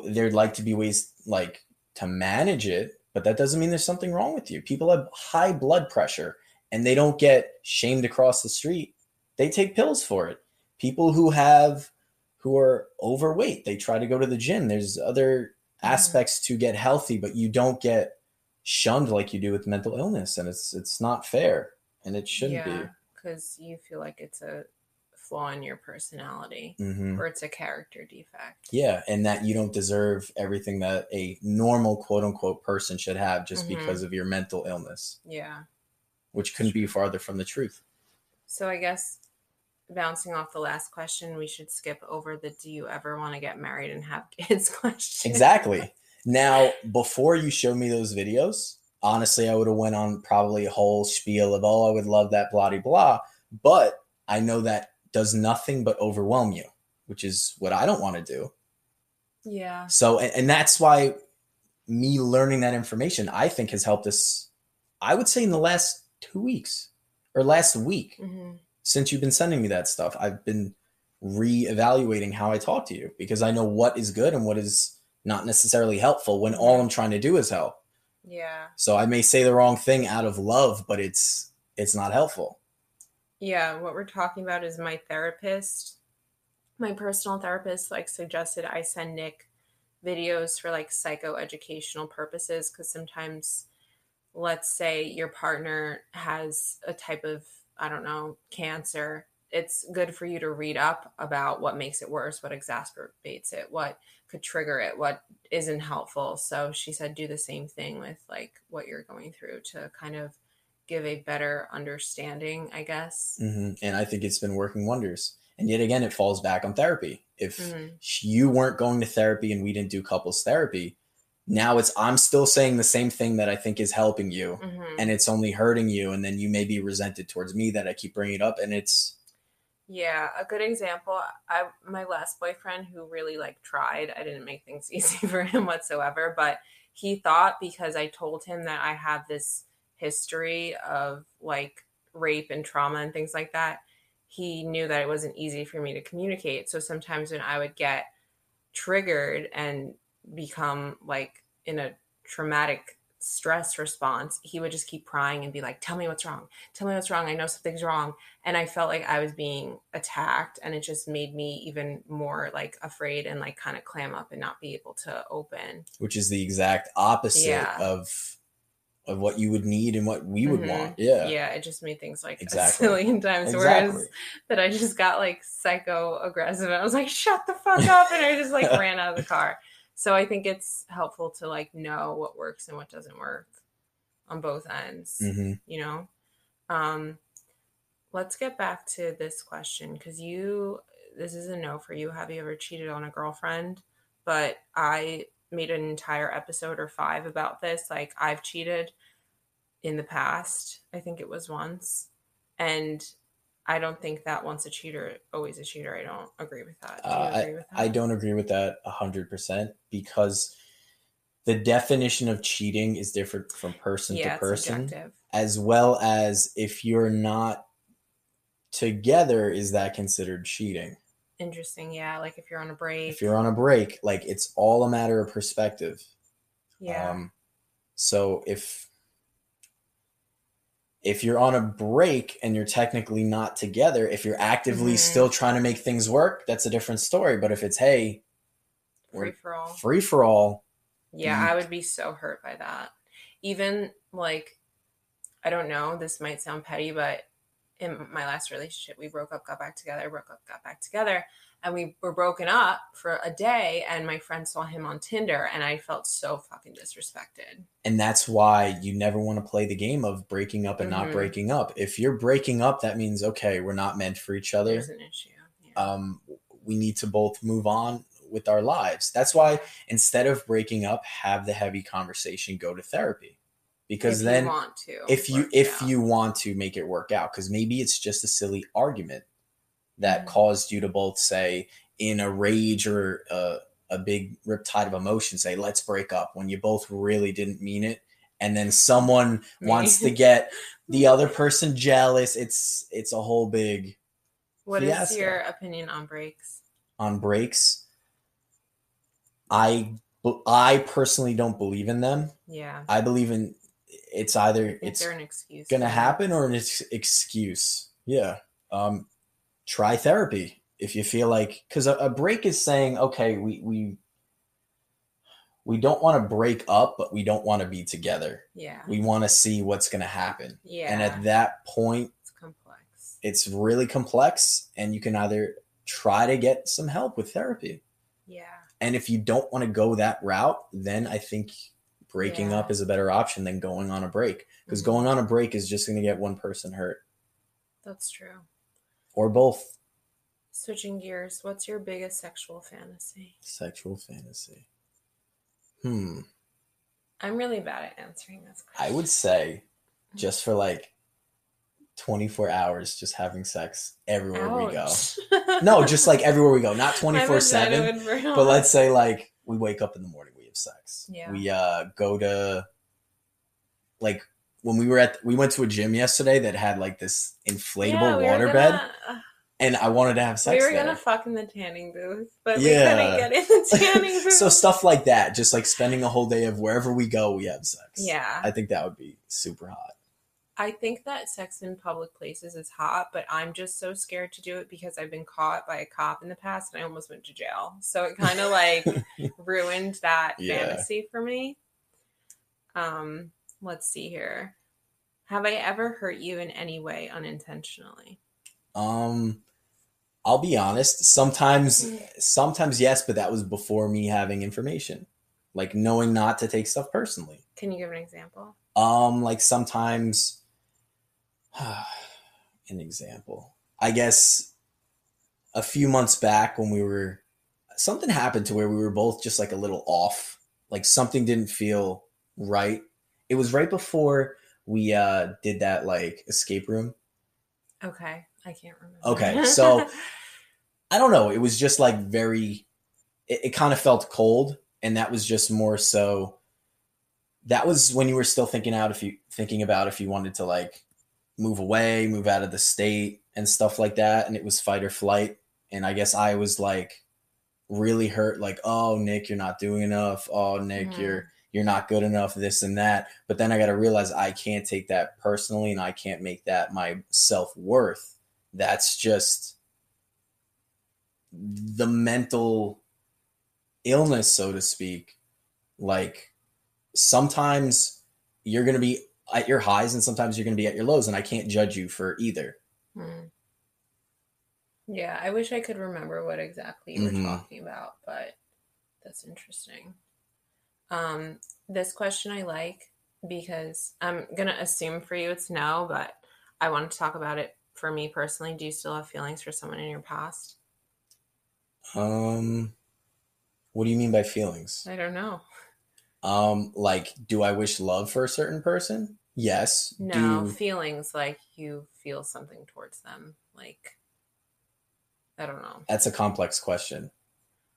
[0.08, 1.62] there'd like to be ways like
[1.96, 4.60] to manage it, but that doesn't mean there's something wrong with you.
[4.62, 6.36] People have high blood pressure
[6.72, 8.94] and they don't get shamed across the street.
[9.36, 10.38] They take pills for it.
[10.78, 11.90] People who have
[12.38, 14.68] who are overweight, they try to go to the gym.
[14.68, 15.88] There's other Mhm.
[15.88, 18.18] aspects to get healthy, but you don't get
[18.62, 21.72] shunned like you do with mental illness and it's it's not fair
[22.04, 22.88] and it shouldn't be.
[23.14, 24.64] because you feel like it's a
[25.24, 27.18] flaw in your personality Mhm.
[27.18, 28.68] or it's a character defect.
[28.70, 33.46] Yeah, and that you don't deserve everything that a normal quote unquote person should have
[33.46, 33.68] just Mhm.
[33.78, 35.64] because of your mental illness, Yeah.
[36.32, 37.80] which couldn't be farther from the truth.
[38.46, 39.18] So I guess
[39.90, 43.40] bouncing off the last question, we should skip over the do you ever want to
[43.40, 45.30] get married and have kids question.
[45.30, 45.94] Exactly.
[46.24, 50.70] now, before you showed me those videos, honestly, I would have went on probably a
[50.70, 53.20] whole spiel of oh, I would love that blah de blah,
[53.62, 56.64] but I know that does nothing but overwhelm you,
[57.06, 58.52] which is what I don't want to do.
[59.44, 59.86] Yeah.
[59.86, 61.14] So, and, and that's why
[61.88, 64.50] me learning that information, I think, has helped us.
[65.00, 66.90] I would say in the last two weeks
[67.34, 68.52] or last week hmm
[68.84, 70.74] since you've been sending me that stuff, I've been
[71.20, 74.96] re-evaluating how I talk to you because I know what is good and what is
[75.24, 77.76] not necessarily helpful when all I'm trying to do is help.
[78.28, 78.66] Yeah.
[78.76, 82.60] So I may say the wrong thing out of love, but it's it's not helpful.
[83.40, 83.78] Yeah.
[83.78, 85.98] What we're talking about is my therapist,
[86.78, 89.48] my personal therapist, like suggested I send Nick
[90.04, 93.66] videos for like psychoeducational purposes because sometimes
[94.34, 97.42] let's say your partner has a type of
[97.78, 102.10] i don't know cancer it's good for you to read up about what makes it
[102.10, 105.22] worse, what exacerbates it, what could trigger it, what
[105.52, 106.36] isn't helpful.
[106.36, 110.16] So she said do the same thing with like what you're going through to kind
[110.16, 110.34] of
[110.86, 113.36] give a better understanding, I guess.
[113.38, 115.36] hmm And I think it's been working wonders.
[115.58, 117.24] And yet again, it falls back on therapy.
[117.38, 117.98] If Mhm.
[118.22, 120.96] you weren't going to therapy and we didn't do couples therapy,
[121.46, 124.98] now it's I'm still saying the same thing that I think is helping you, Mhm.
[124.98, 126.12] and it's only hurting you.
[126.12, 128.72] And then you may be resented towards me that I keep bringing it up, and
[128.74, 129.16] it's
[129.86, 131.20] Yeah, a good example.
[131.48, 134.10] I my last boyfriend who really like tried.
[134.16, 136.60] I didn't make things easy for him whatsoever, but
[136.92, 139.64] he thought because I told him that I have this
[139.96, 143.80] history of like rape and trauma and things like that,
[144.28, 146.68] he knew that it wasn't easy for me to communicate.
[146.68, 148.06] So sometimes when I would get
[148.72, 149.94] triggered and
[150.34, 151.92] become like in a
[152.24, 156.46] traumatic stress response, he would just keep prying and be like, Tell me what's wrong.
[156.74, 157.26] Tell me what's wrong.
[157.26, 158.12] I know something's wrong.
[158.44, 162.50] And I felt like I was being attacked, and it just made me even more
[162.52, 165.86] like afraid and like kind of clam up and not be able to open.
[165.98, 167.76] which is the exact opposite Yeah.
[167.80, 168.36] of
[169.06, 170.68] of what you would need and what we would Mhm.
[170.68, 170.98] want.
[170.98, 172.86] Yeah, Yeah, it just made things like Exactly.
[172.86, 174.02] a zillion times exactly.
[174.02, 174.08] worse.
[174.48, 176.66] That I just got like psycho aggressive.
[176.66, 178.10] And I was like, shut the fuck up.
[178.12, 179.58] And I just like ran out of the car.
[179.94, 183.48] So I think it's helpful to like know what works and what doesn't work
[184.28, 185.18] on both ends.
[185.20, 186.08] hmm you know
[186.68, 187.18] um
[188.12, 190.80] let's get back to this question because you
[191.16, 193.82] this is a no for you have you ever cheated on a girlfriend
[194.24, 195.24] but i
[195.54, 198.92] made an entire episode or five about this like i've cheated
[199.82, 202.08] in the past i think it was once
[202.58, 203.06] and
[203.66, 207.02] i don't think that once a cheater always a cheater i don't agree with that.
[207.02, 207.78] Do you Uh, agree with that?
[207.78, 210.54] I don't agree with that hundred percent because
[211.46, 215.12] the definition of cheating is different from person yeah to person, subjective.
[215.32, 217.66] as well as if you're not
[218.72, 220.96] together, is that considered cheating?
[221.38, 224.52] Interesting yeah like if you're on a break If you're on a break, like it's
[224.56, 226.02] all a matter of perspective.
[226.80, 227.32] yeah Um,
[227.96, 228.88] so if
[231.02, 234.96] if you're on a break and you're technically not together, if you're actively Mhm.
[234.96, 237.36] still trying to make things work, that's a different story.
[237.36, 238.22] But if it's hey,
[239.12, 240.64] free for all free for all,
[241.12, 241.50] Yeah, Mm.
[241.50, 242.92] I would be so hurt by that.
[243.42, 244.58] Even like,
[245.44, 247.24] I don't know, this might sound petty, but
[247.84, 251.24] in my last relationship, we broke up, got back together, broke up, got back together,
[251.62, 253.84] and we were broken up for a day.
[253.88, 257.64] And my friend saw him on Tinder, and I felt so fucking disrespected.
[257.86, 261.08] and that's why you never want to play the game of breaking up and not
[261.08, 261.12] Mhm.
[261.12, 261.72] breaking up.
[261.76, 264.72] If you're breaking up, that means okay, we're not meant for each other.
[264.72, 265.28] There's an issue.
[265.62, 265.72] Yeah.
[265.76, 266.20] um,
[266.64, 269.12] we need to both move on with our lives.
[269.12, 273.38] That's why instead of breaking up, have the heavy conversation, go to therapy.
[273.88, 277.50] Because if then you if you if you want to make it work out, because
[277.50, 279.24] maybe it's just a silly argument
[279.98, 280.26] that Mhm.
[280.26, 281.68] caused you to both say
[281.98, 283.58] in a rage or a,
[283.90, 287.84] a big riptide of emotion, say let's break up when you both really didn't mean
[287.84, 288.02] it,
[288.40, 289.70] and then someone Me.
[289.70, 290.50] wants to get
[290.88, 292.36] the other person jealous.
[292.36, 293.96] It's it's a whole big
[294.64, 295.16] what is fiasco.
[295.20, 296.62] your opinion on breaks?
[296.98, 297.84] on breaks.
[299.50, 299.94] I
[300.46, 302.30] I personally don't believe in them.
[302.46, 303.54] Yeah, I believe in
[304.12, 305.66] it's either it's an excuse.
[305.68, 307.90] gonna happen or an ex- excuse.
[308.06, 308.38] Yeah.
[308.72, 309.06] Um,
[309.66, 313.96] try therapy if you feel like because a, a break is saying okay we we
[315.64, 318.42] we don't want to break up but we don't want to be together.
[318.54, 320.58] Yeah, We want to see what's gonna happen.
[320.62, 323.18] yeah, And at that point, it's complex.
[323.22, 325.54] it's really complex, and you can either
[325.86, 327.82] try to get some help with therapy.
[328.26, 328.42] Yeah.
[328.80, 331.52] And if you don't want to go that route, then I think
[332.14, 332.60] breaking Yeah.
[332.60, 334.46] up is a better option than going on a break.
[334.64, 334.86] Because Mhm.
[334.86, 337.04] going on a break is just going to get one person hurt
[337.82, 338.40] That's true.
[339.14, 339.76] or both.
[340.52, 343.36] Switching gears, what's your biggest sexual fantasy?
[343.40, 344.66] Sexual fantasy.
[345.82, 346.20] Hmm.
[347.20, 349.64] I'm really bad at answering this I would say
[350.14, 350.92] just for like
[351.96, 354.88] 24 hours, just having sex everywhere we go.
[355.62, 358.34] No, just like everywhere we go, not 24/7.
[358.36, 361.10] But let's say like we wake up in the morning, have sex.
[361.12, 361.30] Yeah.
[361.30, 362.66] We uh go to
[364.00, 364.22] like
[364.62, 367.92] when we were at we went to a gym yesterday that had like this inflatable
[368.00, 368.80] Yeah, we water bed
[369.60, 370.60] and I wanted to have sex.
[370.60, 370.84] We were there.
[370.84, 372.94] gonna fuck in the tanning booth, but Yeah.
[372.96, 374.32] we couldn't get in the tanning booth.
[374.32, 377.44] so stuff like that, just like spending a whole day of wherever we go, we
[377.46, 377.84] have sex.
[377.96, 379.92] yeah, I think that would be super hot.
[380.56, 384.42] I think that sex in public places is hot, but I'm just so scared to
[384.42, 387.10] do it because I've been caught by a cop in the past and I almost
[387.10, 387.74] went to jail.
[387.80, 388.86] So it kind of like
[389.38, 390.66] ruined that Yeah.
[390.66, 391.56] fantasy for me.
[392.76, 393.32] Um,
[393.62, 394.56] let's see here.
[395.26, 398.20] Have I ever hurt you in any way unintentionally?
[398.74, 399.42] Um,
[400.24, 401.04] I'll be honest.
[401.04, 405.06] Sometimes, sometimes yes, but that was before me having information,
[405.54, 407.40] like knowing not to take stuff personally.
[407.56, 408.54] Can you give an example?
[408.76, 410.42] Um, like sometimes,
[412.68, 413.54] an example.
[413.80, 414.52] I guess
[415.54, 417.20] a few months back when we were,
[417.76, 420.38] something happened to where we were both just like a little off.
[420.70, 422.04] Like something didn't feel
[422.36, 422.82] right.
[423.28, 424.36] It was right before
[424.66, 426.94] we uh did that like escape room.
[427.82, 429.06] Okay, I can't remember.
[429.06, 429.86] Okay, so-
[430.90, 431.30] I don't know.
[431.30, 432.66] It was just like very.
[433.26, 436.38] It, it kind of felt cold, and that was just more so.
[437.46, 440.34] That was when you were still thinking out if you thinking about if you wanted
[440.36, 440.83] to like
[441.38, 444.84] move away, move out of the state, and stuff like that, and it was fight
[444.84, 445.38] or flight.
[445.72, 447.02] And I guess I was like
[447.68, 450.28] really hurt, like, oh Nick, you're not doing enough.
[450.32, 450.98] Oh Nick, Mhm.
[450.98, 452.34] you're you're not good enough.
[452.34, 453.08] This and that.
[453.28, 456.44] But then I got to realize I can't take that personally, and I can't make
[456.44, 458.16] that my self worth.
[458.52, 459.56] That's just
[461.32, 462.80] the mental
[463.84, 465.16] illness, so to speak.
[465.78, 466.32] Like
[466.94, 468.02] sometimes
[468.44, 469.00] you're going to be
[469.32, 471.48] at your highs and sometimes you're going to be at your lows, and I can't
[471.48, 472.56] judge you for either.
[472.94, 473.26] Hmm.
[474.86, 477.14] Yeah, I wish I could remember what exactly you were Mhm.
[477.14, 478.36] talking about, but
[479.04, 479.94] that's interesting.
[480.90, 482.92] Um, this question I like
[483.28, 486.14] because I'm gonna assume for you it's no, but
[486.60, 488.54] I want to talk about it for me personally.
[488.54, 490.58] Do you still have feelings for someone in your past?
[491.94, 492.74] Um,
[493.72, 494.86] what do you mean by feelings?
[494.86, 495.40] I don't know.
[496.24, 499.18] Um, like, do I wish love for a certain person?
[499.36, 499.94] Yes.
[499.98, 503.36] No, Do feelings like you feel something towards them.
[503.54, 503.98] Like,
[505.38, 505.82] I don't know.
[505.88, 507.10] that's a complex question.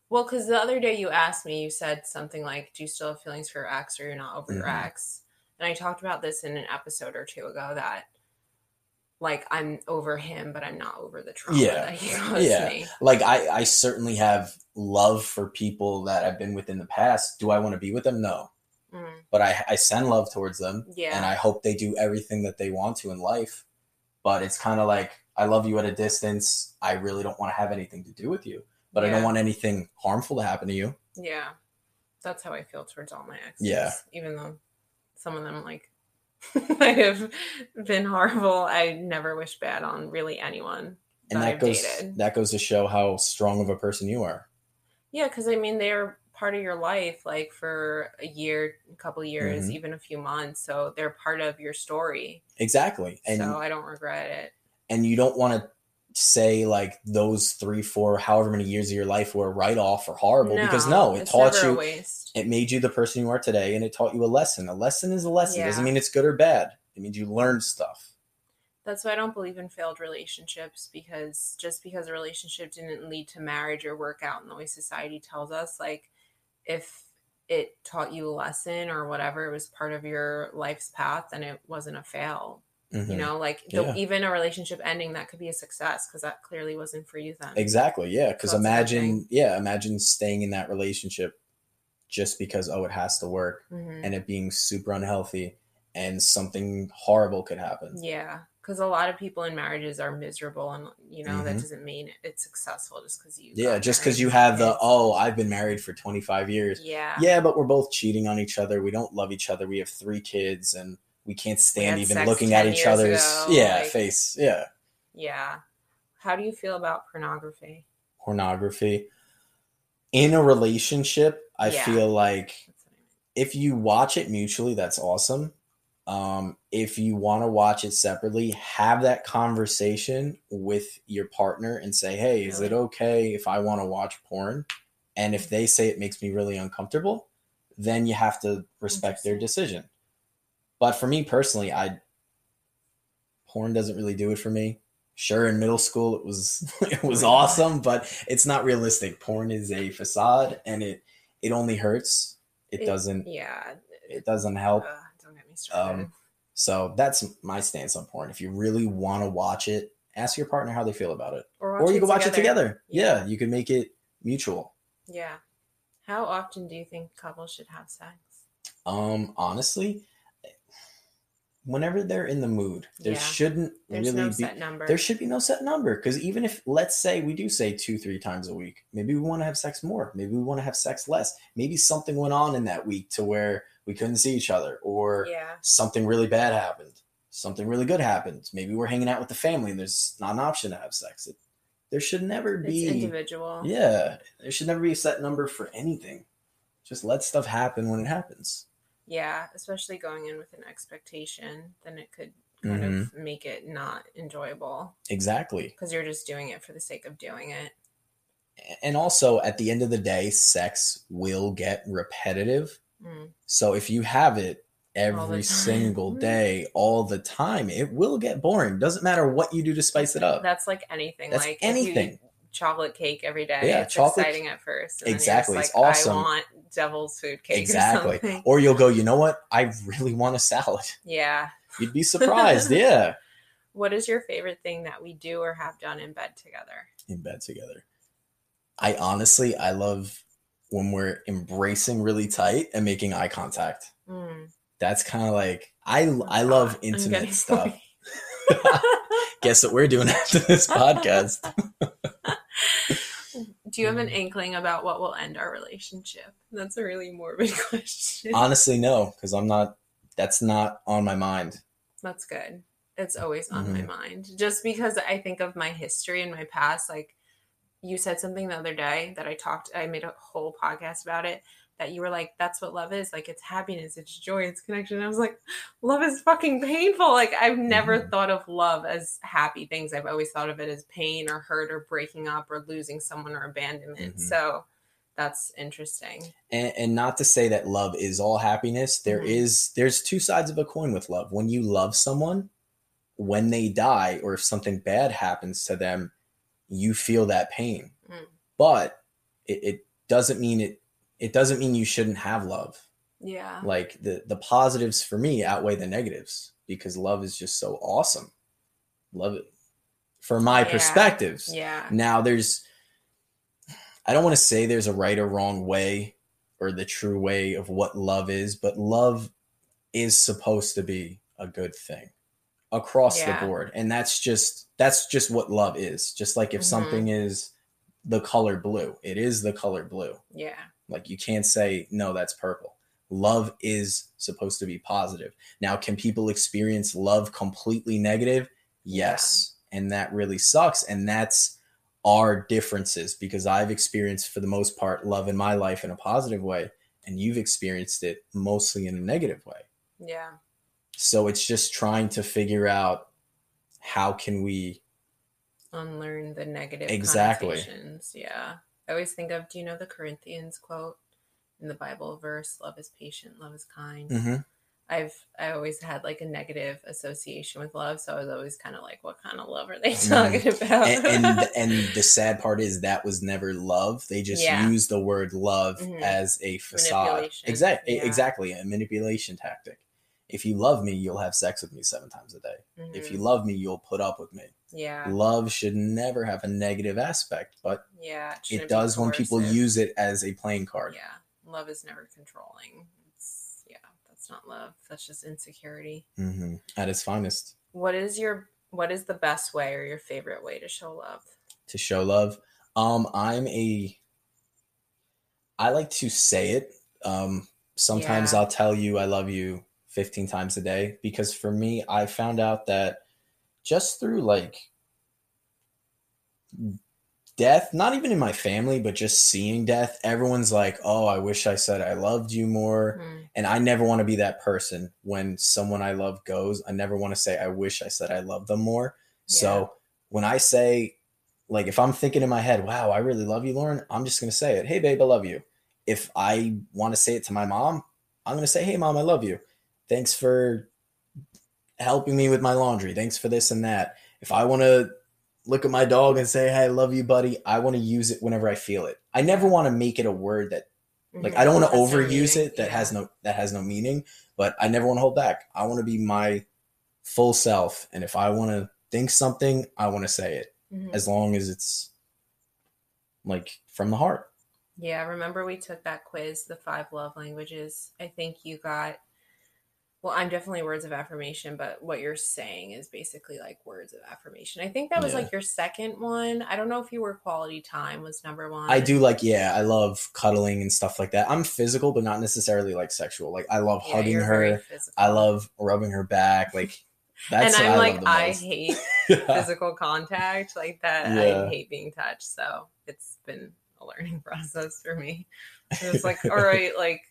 [0.09, 3.09] Well, because the other day you asked me, you said something like, "Do you still
[3.09, 4.85] have feelings for your ex, or you're not over your Mhm.
[4.85, 5.23] ex?"
[5.59, 8.07] And I talked about this in an episode or two ago that,
[9.19, 11.73] like, I'm over him, but I'm not over the trauma Yeah.
[11.85, 12.69] that he caused Yeah.
[12.69, 12.85] me.
[13.01, 17.39] Like, I I certainly have love for people that I've been with in the past.
[17.39, 18.21] Do I want to be with them?
[18.21, 18.51] No.
[18.93, 20.85] Mm, But I I send love towards them.
[20.95, 23.65] yeah, and I hope they do everything that they want to in life.
[24.23, 26.75] But it's kind of like I love you at a distance.
[26.81, 28.63] I really don't want to have anything to do with you,
[28.93, 30.95] but I don't want anything harmful to happen to you.
[31.15, 31.49] yeah.
[32.23, 33.67] That's how I feel towards all my exes.
[33.67, 33.91] Yeah.
[34.11, 34.57] even though
[35.15, 35.91] some of them like
[36.79, 37.31] might have
[37.85, 38.65] been horrible.
[38.69, 40.97] I never wish bad on really anyone.
[41.29, 42.17] And that that goes dated.
[42.17, 44.47] that goes to show how strong of a person you are.
[45.11, 49.23] Yeah, because I mean, they're part of your life, like for a year, a couple
[49.25, 49.71] years, Mhm.
[49.73, 50.61] even a few months.
[50.61, 52.43] So they're part of your story.
[52.57, 53.19] Exactly.
[53.25, 54.53] And so I don't regret it.
[54.89, 55.69] and you don't want to
[56.19, 60.15] say like those 3 4 however many years of your life were right off or
[60.15, 61.79] horrible because no, it taught you
[62.33, 64.67] it made you the person you are today and it taught you a lesson.
[64.67, 65.61] A lesson is a lesson.
[65.61, 66.71] It doesn't mean it's good or bad.
[66.95, 68.13] It means you learned stuff.
[68.83, 73.27] That's why I don't believe in failed relationships because just because a relationship didn't lead
[73.29, 76.09] to marriage or work out in the way society tells us, like
[76.65, 77.03] if
[77.47, 81.43] it taught you a lesson or whatever, it was part of your life's path, then
[81.43, 82.63] it wasn't a fail.
[82.93, 83.09] Mhm.
[83.09, 83.95] You know, like the, Yeah.
[83.95, 87.35] even a relationship ending that could be a success because that clearly wasn't for you
[87.39, 87.51] then.
[87.57, 88.09] Exactly.
[88.09, 88.31] Yeah.
[88.31, 91.39] Because good imagine, yeah, imagine staying in that relationship
[92.07, 94.01] just because oh it has to work Mhm.
[94.05, 95.57] and it being super unhealthy
[95.95, 98.01] and something horrible could happen.
[98.01, 101.61] Yeah, because a lot of people in marriages are miserable, and you know that Mhm.
[101.61, 103.51] doesn't mean it's successful just because you.
[103.55, 106.79] Yeah, just because you have the oh I've been married for twenty five years.
[106.81, 107.17] Yeah.
[107.19, 108.81] Yeah, but we're both cheating on each other.
[108.81, 109.67] We don't love each other.
[109.67, 110.97] We have three kids and
[111.27, 114.35] we can't stand even looking at each other's ago, yeah like- face.
[114.39, 114.65] Yeah,
[115.13, 115.57] Yeah.
[116.19, 117.85] How do you feel about pornography?
[118.19, 119.07] pornography.
[120.11, 121.85] In a relationship, I Yeah.
[121.85, 123.07] feel like That's what I mean.
[123.35, 125.53] if you watch it mutually, that's awesome.
[126.07, 131.93] Um, if you want to watch it separately, have that conversation with your partner and
[131.93, 134.65] say, "Hey, is it okay if I want to watch porn?"
[135.17, 137.27] And if they say it makes me really uncomfortable,
[137.77, 139.89] then you have to respect their decision.
[140.79, 141.99] But for me personally, I
[143.47, 144.79] porn doesn't really do it for me.
[145.15, 149.19] Sure, in middle school it was it was awesome, but it's not realistic.
[149.19, 151.03] Porn is a facade, and it
[151.41, 152.37] it only hurts.
[152.69, 153.75] It, It- doesn't Yeah.
[154.09, 154.83] it doesn't help.
[154.87, 156.03] Ugh, don't get me started.
[156.03, 156.13] Um,
[156.53, 158.29] so that's my stance on porn.
[158.29, 161.45] If you really want to watch it, ask your partner how they feel about it,
[161.59, 162.83] or or you can watch it together.
[162.87, 163.19] Yeah.
[163.21, 163.89] Yeah, you can make it
[164.23, 164.73] mutual.
[165.07, 165.37] Yeah.
[166.03, 168.13] How often do you think couples should have sex?
[168.85, 170.03] Um, honestly,
[171.67, 173.19] whenever they're in the mood, there Yeah.
[173.19, 174.33] shouldn't There's really no be.
[174.33, 174.87] set number.
[174.87, 177.97] There should be no set number because even if let's say we do say two,
[177.97, 180.63] three times a week, maybe we want to have sex more, maybe we want to
[180.63, 184.35] have sex less, maybe something went on in that week to where we couldn't see
[184.35, 185.55] each other, or yeah.
[185.61, 186.93] something really bad happened.
[187.29, 188.51] something really good happens.
[188.53, 191.27] Maybe we're hanging out with the family and there's not an option to have sex.
[191.27, 191.35] It,
[191.91, 193.61] there should never It's be individual.
[193.63, 196.25] Yeah, there should never be a set number for anything.
[196.85, 198.66] Just let stuff happen when it happens.
[199.07, 202.31] Yeah, especially going in with an expectation, then it could
[202.63, 203.01] kind Mm-hmm.
[203.01, 205.67] of make it not enjoyable Exactly.
[205.67, 207.71] because you're just doing it for the sake of doing it.
[208.81, 212.79] And also, at the end of the day, sex will get repetitive.
[213.05, 213.29] Mm.
[213.45, 218.79] So if you have it every single day, all the time, it will get boring.
[218.79, 220.41] Doesn't matter what you do to spice it up.
[220.41, 221.29] That's like anything.
[221.29, 222.17] That's like anything.
[222.57, 223.61] Chocolate cake every day.
[223.63, 225.01] Yeah, it's chocolate- exciting at first.
[225.01, 226.13] and then you're Exactly, it's awesome.
[226.13, 227.57] I want devil's food cake.
[227.59, 228.19] Exactly.
[228.23, 228.41] Or.
[228.45, 229.39] Or you'll go, you know what?
[229.51, 230.85] I really want a salad.
[231.05, 231.49] Yeah.
[231.79, 232.71] You'd be surprised.
[232.71, 233.15] yeah.
[233.73, 236.87] What is your favorite thing that we do or have done in bed together?
[237.07, 237.85] In bed together.
[238.79, 240.23] I honestly, I love
[240.69, 243.85] when we're embracing really tight and making eye contact.
[244.09, 244.49] Mm,
[244.79, 247.79] That's kind of like, I, I love intimate stuff.
[249.41, 251.37] Guess what we're doing after this podcast?
[253.77, 256.33] Do you have an inkling about what will end our relationship?
[256.51, 258.33] That's a really morbid question.
[258.33, 259.77] Honestly, no, because I'm not,
[260.15, 261.61] that's not on my mind.
[262.01, 262.63] That's good.
[262.97, 263.87] It's always on my Mhm.
[263.87, 264.29] mind.
[264.35, 267.15] Just because I think of my history and my past, like
[267.83, 271.27] you said something the other day that I talked I made a whole podcast about
[271.27, 271.43] it
[271.79, 273.13] that you were like that's what love is.
[273.13, 273.97] Like it's happiness.
[273.97, 274.43] It's joy.
[274.43, 274.97] It's connection.
[274.97, 275.39] And I was like
[275.81, 277.11] love is fucking painful.
[277.11, 278.09] Like I've never Mhm.
[278.11, 279.93] thought of love as happy things.
[279.93, 283.33] I've always thought of it as pain or hurt or breaking up or losing someone
[283.33, 284.15] or abandonment.
[284.17, 284.19] Mhm.
[284.19, 284.65] so
[285.15, 286.31] that's interesting.
[286.51, 288.99] And, and not to say that love is all happiness.
[288.99, 289.27] There Mhm.
[289.29, 291.31] is there's two sides of a coin with love.
[291.31, 292.49] When you love someone
[293.19, 296.11] when they die or if something bad happens to them
[296.69, 297.91] you feel that pain.
[298.09, 298.25] Mm.
[298.57, 299.01] but
[299.45, 300.81] it, it doesn't mean it
[301.19, 302.77] it doesn't mean you shouldn't have love
[303.19, 307.75] yeah like the the positives for me outweigh the negatives because love is just so
[307.81, 308.31] awesome
[309.13, 309.45] love it
[310.19, 310.71] for my Yeah.
[310.71, 312.63] perspectives yeah now there's
[314.05, 316.15] I don't want to say there's a right or wrong way
[316.59, 319.29] or the true way of what love is, but love
[319.91, 322.09] is supposed to be a good thing
[322.71, 323.37] across Yeah.
[323.37, 323.71] the board.
[323.73, 326.13] And that's just that's just what love is.
[326.13, 326.65] Just like if Mhm.
[326.65, 327.49] something is
[328.05, 330.15] the color blue, it is the color blue.
[330.31, 330.55] yeah
[330.89, 332.75] Like you can't say no that's purple.
[333.09, 335.33] Love is supposed to be positive.
[335.61, 338.49] Now can people experience love completely negative?
[338.83, 339.55] Yes.
[339.71, 341.57] And that really sucks and that's
[342.05, 345.95] our differences because I've experienced for the most part love in my life in a
[345.97, 346.71] positive way
[347.05, 349.61] and you've experienced it mostly in a negative way.
[349.99, 350.31] yeah
[350.95, 353.09] So it's just trying to figure out
[353.79, 354.81] how can we
[355.73, 357.63] unlearn the negative Exactly.
[358.13, 358.55] Yeah.
[358.87, 360.97] I always think of do you know the Corinthians quote
[361.59, 364.11] in the Bible verse, love is patient, love is kind.
[364.11, 364.45] Mhm.
[364.89, 368.75] I've I always had like a negative association with love, so I was always kind
[368.75, 370.07] of like, what kind of love are they Mhm.
[370.09, 370.87] talking about?
[370.87, 374.05] and, and and the sad part is that was never love.
[374.09, 374.61] They just Yeah.
[374.69, 376.01] used the word love Mhm.
[376.01, 377.29] as a facade.
[377.45, 378.03] Exactly, Yeah.
[378.05, 379.79] exactly, a manipulation tactic.
[380.29, 382.57] If you love me, you'll have sex with me seven times a day.
[382.91, 383.23] If you Mhm.
[383.23, 384.43] love me, you'll put up with me.
[384.71, 389.41] Yeah, Love should never have a negative aspect, but yeah, it shouldn't does when people
[389.41, 390.93] use it as a playing card.
[390.95, 392.87] Yeah, love is never controlling.
[393.15, 393.77] It's yeah,
[394.09, 394.73] that's not love.
[394.89, 396.05] That's just insecurity.
[396.15, 397.55] hmm At its finest.
[397.71, 401.21] What is your what is the best way or your favorite way to show love?
[401.67, 402.37] to show love.
[402.75, 403.97] Um, I'm a.
[405.59, 406.73] I like to say it.
[407.03, 408.39] Um, sometimes Yeah.
[408.39, 412.39] I'll tell you I love you 15 times a day because for me, I found
[412.39, 412.99] out that
[413.67, 414.57] just through like
[417.37, 421.45] death, not even in my family, but just seeing death, everyone's like, "Oh, I wish
[421.47, 424.91] I said I loved you more." Mm, And I never want to be that person
[425.03, 426.63] when someone I love goes.
[426.67, 428.95] I never want to say, I wish I said I love them more.
[429.29, 429.39] Yeah.
[429.39, 429.71] So
[430.09, 430.95] when I say,
[431.49, 434.19] like, if I'm thinking in my head, wow, I really love you, Lauren, I'm just
[434.19, 434.65] going to say it.
[434.65, 435.43] Hey, babe, I love you.
[435.85, 437.83] If I want to say it to my mom,
[438.25, 439.39] I'm going to say, hey, mom, I love you.
[439.87, 440.69] Thanks for
[441.79, 442.93] helping me with my laundry.
[442.93, 443.97] Thanks for this and that.
[444.21, 444.89] If I want to
[445.45, 448.11] look at my dog and say, hey, I love you, buddy, I want to use
[448.11, 448.97] it whenever I feel it.
[449.13, 450.65] I never want to make it a word that
[451.13, 451.37] like mhm.
[451.37, 454.03] I don't want to no overuse it that has no that has no meaning,
[454.35, 455.45] but I never want to hold back.
[455.55, 456.45] I want to be my
[457.03, 460.93] full self, and if I want to think something, I want to say it Mhm.
[460.93, 461.91] as long as it's
[463.23, 464.31] like from the heart.
[464.77, 467.91] Yeah, remember we took that quiz, the five love languages.
[467.99, 468.99] I think you got
[470.03, 473.99] well, I'm definitely words of affirmation, but what you're saying is basically like words of
[474.09, 474.61] affirmation.
[474.61, 475.19] I think that was Yeah.
[475.19, 476.43] like your second one.
[476.43, 478.69] I don't know if you were quality time was number one.
[478.69, 481.29] I do like yeah, I love cuddling and stuff like that.
[481.29, 483.31] I'm physical, but not necessarily like sexual.
[483.33, 484.61] Like I love Yeah, hugging her.
[484.97, 486.53] I love rubbing her back.
[486.53, 486.77] Like
[487.31, 488.43] That's and I'm I like, love the I most.
[488.43, 488.77] hate
[489.07, 491.07] physical contact like that.
[491.15, 491.45] Yeah.
[491.45, 492.21] I hate being touched.
[492.23, 495.25] So it's been a learning process for me.
[495.71, 497.01] It's like, all right, like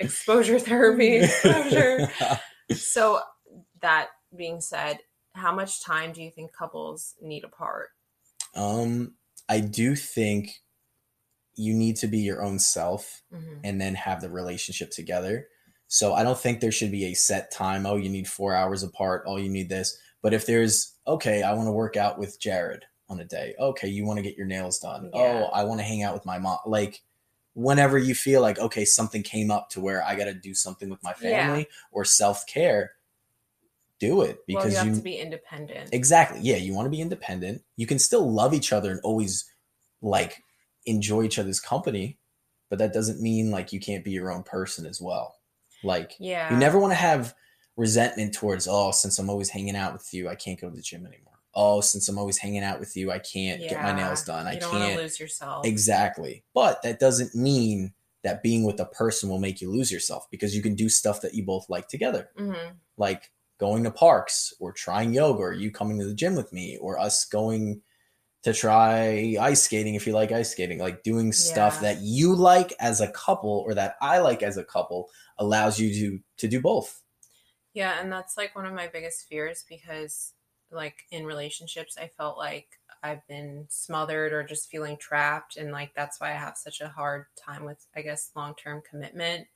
[0.00, 2.08] exposure therapy, exposure.
[2.74, 3.20] So
[3.80, 4.98] that being said,
[5.34, 7.88] how much time do you think couples need apart?
[8.54, 9.14] um,
[9.48, 10.50] I do think
[11.54, 13.60] you need to be your own self Mhm.
[13.64, 15.48] and then have the relationship together.
[15.86, 17.86] So I don't think there should be a set time.
[17.86, 19.24] Oh, you need four hours apart.
[19.26, 19.96] Oh, you need this.
[20.22, 23.54] But if there's okay, I want to work out with Jared on a day.
[23.58, 25.10] Okay, you want to get your nails done.
[25.14, 25.20] Yeah.
[25.20, 26.58] Oh, I want to hang out with my mom.
[26.66, 27.00] Like
[27.58, 30.88] whenever you feel like okay, something came up to where I got to do something
[30.88, 31.46] with my Yeah.
[31.46, 32.92] family or self care,
[33.98, 35.90] do it well, because you have you to be independent.
[35.92, 36.38] Exactly.
[36.40, 37.62] Yeah, you want to be independent.
[37.76, 39.52] You can still love each other and always
[40.00, 40.44] like
[40.86, 42.18] enjoy each other's company,
[42.70, 45.34] but that doesn't mean like you can't be your own person as well.
[45.82, 46.52] Like yeah.
[46.52, 47.34] you never want to have
[47.76, 50.82] resentment towards oh, since I'm always hanging out with you, I can't go to the
[50.82, 51.27] gym anymore.
[51.54, 54.46] Oh, since I'm always hanging out with you, I can't get my nails done.
[54.46, 55.64] I don't can't lose yourself.
[55.64, 56.44] Exactly.
[56.54, 57.94] But that doesn't mean
[58.24, 61.20] that being with a person will make you lose yourself because you can do stuff
[61.22, 65.70] that you both like together hmm like going to parks or trying yoga or you
[65.70, 67.80] coming to the gym with me or us going
[68.44, 71.82] to try ice skating if you like ice skating like doing stuff Yeah.
[71.82, 75.92] that you like as a couple or that I like as a couple allows you
[75.94, 77.02] to to do both
[77.74, 80.34] Yeah, and that's like one of my biggest fears because
[80.70, 85.94] like in relationships I felt like I've been smothered or just feeling trapped and like
[85.94, 89.48] that's why I have such a hard time with I guess long-term commitment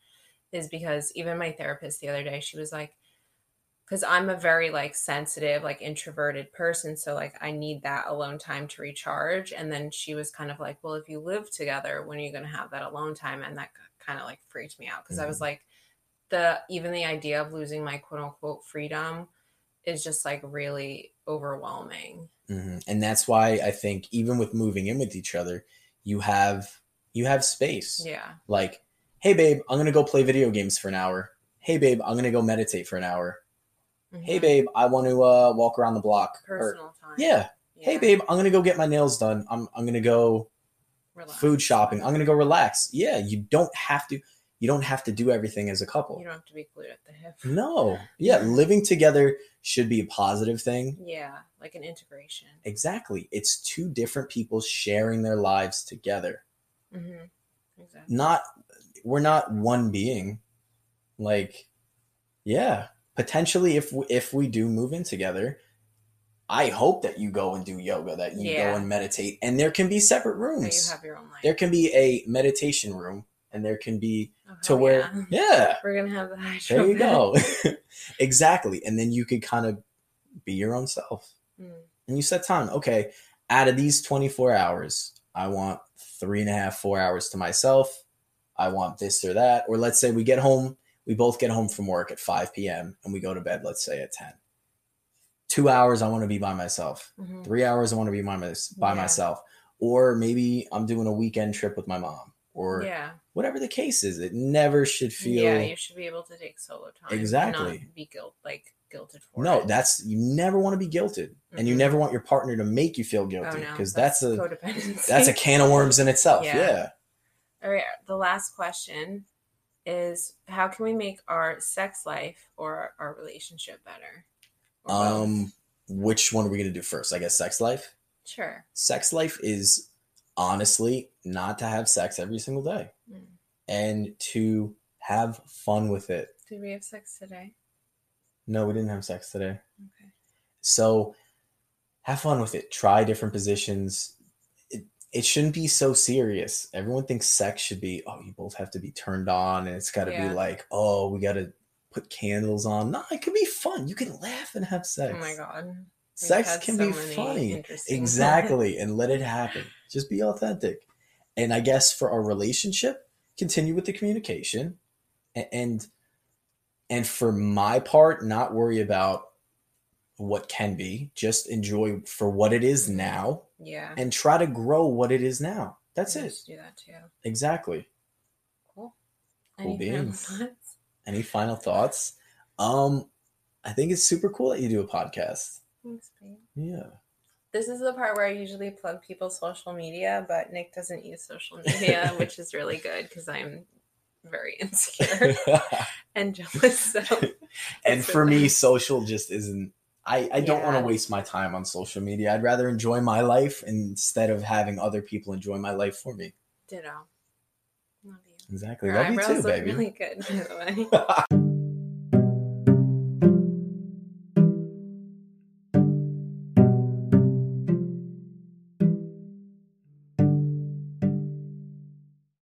[0.52, 2.96] is because even my therapist the other day she was like
[3.88, 8.38] cuz I'm a very like sensitive like introverted person so like I need that alone
[8.38, 12.02] time to recharge and then she was kind of like well if you live together
[12.02, 14.78] when are you going to have that alone time and that kind of like freaked
[14.78, 15.42] me out because I was Mhm.
[15.42, 15.62] like
[16.30, 19.28] the even the idea of losing my quote unquote freedom
[19.84, 22.28] is just like really overwhelming.
[22.48, 25.64] hmm and that's why I think even with moving in with each other
[26.04, 26.68] you have
[27.12, 28.02] you have space.
[28.04, 28.24] Yeah.
[28.48, 28.82] like
[29.20, 31.30] hey babe I'm gonna go play video games for an hour.
[31.60, 33.38] Hey babe I'm gonna go meditate for an hour.
[34.12, 34.42] Hey Mhm.
[34.42, 36.38] babe I want to uh, walk around the block.
[36.48, 37.14] Or- Personal time.
[37.18, 37.48] yeah.
[37.78, 39.44] Hey babe i'm gonna go get my nails done.
[39.50, 40.48] I'm, I'm gonna go
[41.14, 41.38] Relax.
[41.40, 42.02] food shopping.
[42.02, 42.88] I'm gonna go relax.
[42.92, 44.20] Yeah you don't have to
[44.62, 46.86] you don't have to do everything as a couple You don't have to be glued
[46.86, 47.34] at the hip.
[47.44, 52.46] no yeah living together should be a positive thing Yeah, like an integration.
[52.64, 56.44] exactly it's two different people sharing their lives together
[56.94, 57.24] hmm
[57.82, 58.14] Exactly.
[58.14, 58.42] not
[59.04, 60.38] we're not one being
[61.18, 61.66] like
[62.44, 65.58] yeah potentially if we, if we do move in together
[66.48, 68.70] i hope that you go and do yoga that you Yeah.
[68.70, 71.42] go and meditate and there can be separate So rooms you have your own life.
[71.42, 75.48] there can be a meditation room and there can be Oh, to where yeah.
[75.50, 77.34] yeah, we're gonna have the hydro there you go.
[78.18, 78.84] exactly.
[78.84, 79.82] And then you could kind of
[80.44, 81.34] be your own self.
[81.60, 81.70] Mm.
[82.08, 82.68] and you set time.
[82.70, 83.12] Okay
[83.50, 85.78] out of these 24 hours i want
[86.18, 88.04] three and a half four hours to myself.
[88.56, 89.64] I want this or that.
[89.68, 90.76] Or let's say we get home
[91.06, 93.84] we both get home from work at 5 p.m and we go to bed let's
[93.84, 94.32] say at 10
[95.48, 97.12] two hours i want to be by myself.
[97.20, 97.44] Mhm.
[97.44, 98.94] three hours i want to be by, my, by Yeah.
[98.94, 99.40] myself.
[99.78, 102.32] Or maybe i'm doing a weekend trip with my mom.
[102.54, 103.10] Or Yeah.
[103.32, 106.58] Whatever the case is it never should feel Yeah, you should be able to take
[106.60, 107.10] solo time.
[107.10, 107.78] and Exactly.
[107.78, 109.66] Not be guilt like guilted for no it.
[109.68, 112.98] that's you never want to be guilted and you never want your partner to make
[112.98, 115.06] you feel Oh, guilty no, because that's, a codependency.
[115.06, 116.56] that's a can of worms in itself Yeah.
[116.58, 116.88] yeah.
[117.64, 119.24] All right, the last question
[119.86, 124.24] is how can we make our sex life or our relationship better?
[124.84, 125.22] Or both?
[125.22, 125.52] um
[125.88, 128.64] which one are we going to do first i guess sex life sure.
[128.72, 129.88] sex life is
[130.36, 133.26] honestly not to have sex every single day Mm.
[133.68, 137.52] and to have fun with it Did we have sex today?
[138.46, 140.10] no we didn't have sex today Okay.
[140.60, 141.14] So
[142.02, 142.70] have fun with it.
[142.72, 144.14] Try different positions.
[144.70, 146.68] It, it shouldn't be so serious.
[146.74, 149.90] Everyone thinks sex should be, oh, you both have to be turned on and it's
[149.92, 150.28] got to Yeah.
[150.28, 151.52] be like, oh, we got to
[151.92, 152.90] put candles on.
[152.90, 153.86] No, it can be fun.
[153.86, 155.14] You can laugh and have sex.
[155.16, 155.66] Oh my god.
[155.66, 155.74] We've
[156.14, 157.64] Sex can so be funny.
[157.88, 158.78] Exactly.
[158.78, 159.64] and let it happen.
[159.92, 160.86] Just be authentic.
[161.36, 164.78] And I guess for our relationship, continue with the communication
[165.36, 165.86] a- and
[166.90, 169.28] and for my part, not worry about
[170.16, 171.10] what can be.
[171.14, 173.94] Just enjoy for what it is now yeah.
[173.96, 175.78] and try to grow what it is now.
[175.94, 176.34] That's it.
[176.46, 176.92] do that too.
[177.24, 177.88] Exactly.
[178.74, 178.94] Cool.
[179.58, 180.26] Cool Any final beans.
[180.26, 180.76] thoughts?
[181.06, 182.12] Any final thoughts?
[182.58, 183.06] Um,
[183.64, 185.60] I think it's super cool that you do a podcast.
[185.82, 186.36] Thanks, babe.
[186.56, 186.86] Yeah.
[187.52, 191.22] This is the part where I usually plug people's social media, but Nick doesn't use
[191.22, 193.64] social media, which is really good because I'm
[194.24, 195.34] very insecure
[196.14, 196.78] and jealous.
[196.78, 197.02] So
[197.84, 199.72] and for me, social just isn't
[200.04, 202.34] I, I don't want to waste my time on social media.
[202.34, 206.32] I'd rather enjoy my life instead of having other people enjoy my life for me.
[206.68, 206.88] Ditto.
[208.04, 208.34] Love you.
[208.50, 208.88] Exactly.
[208.88, 209.72] Your Love you too, baby.
[209.72, 211.38] really good, by the way.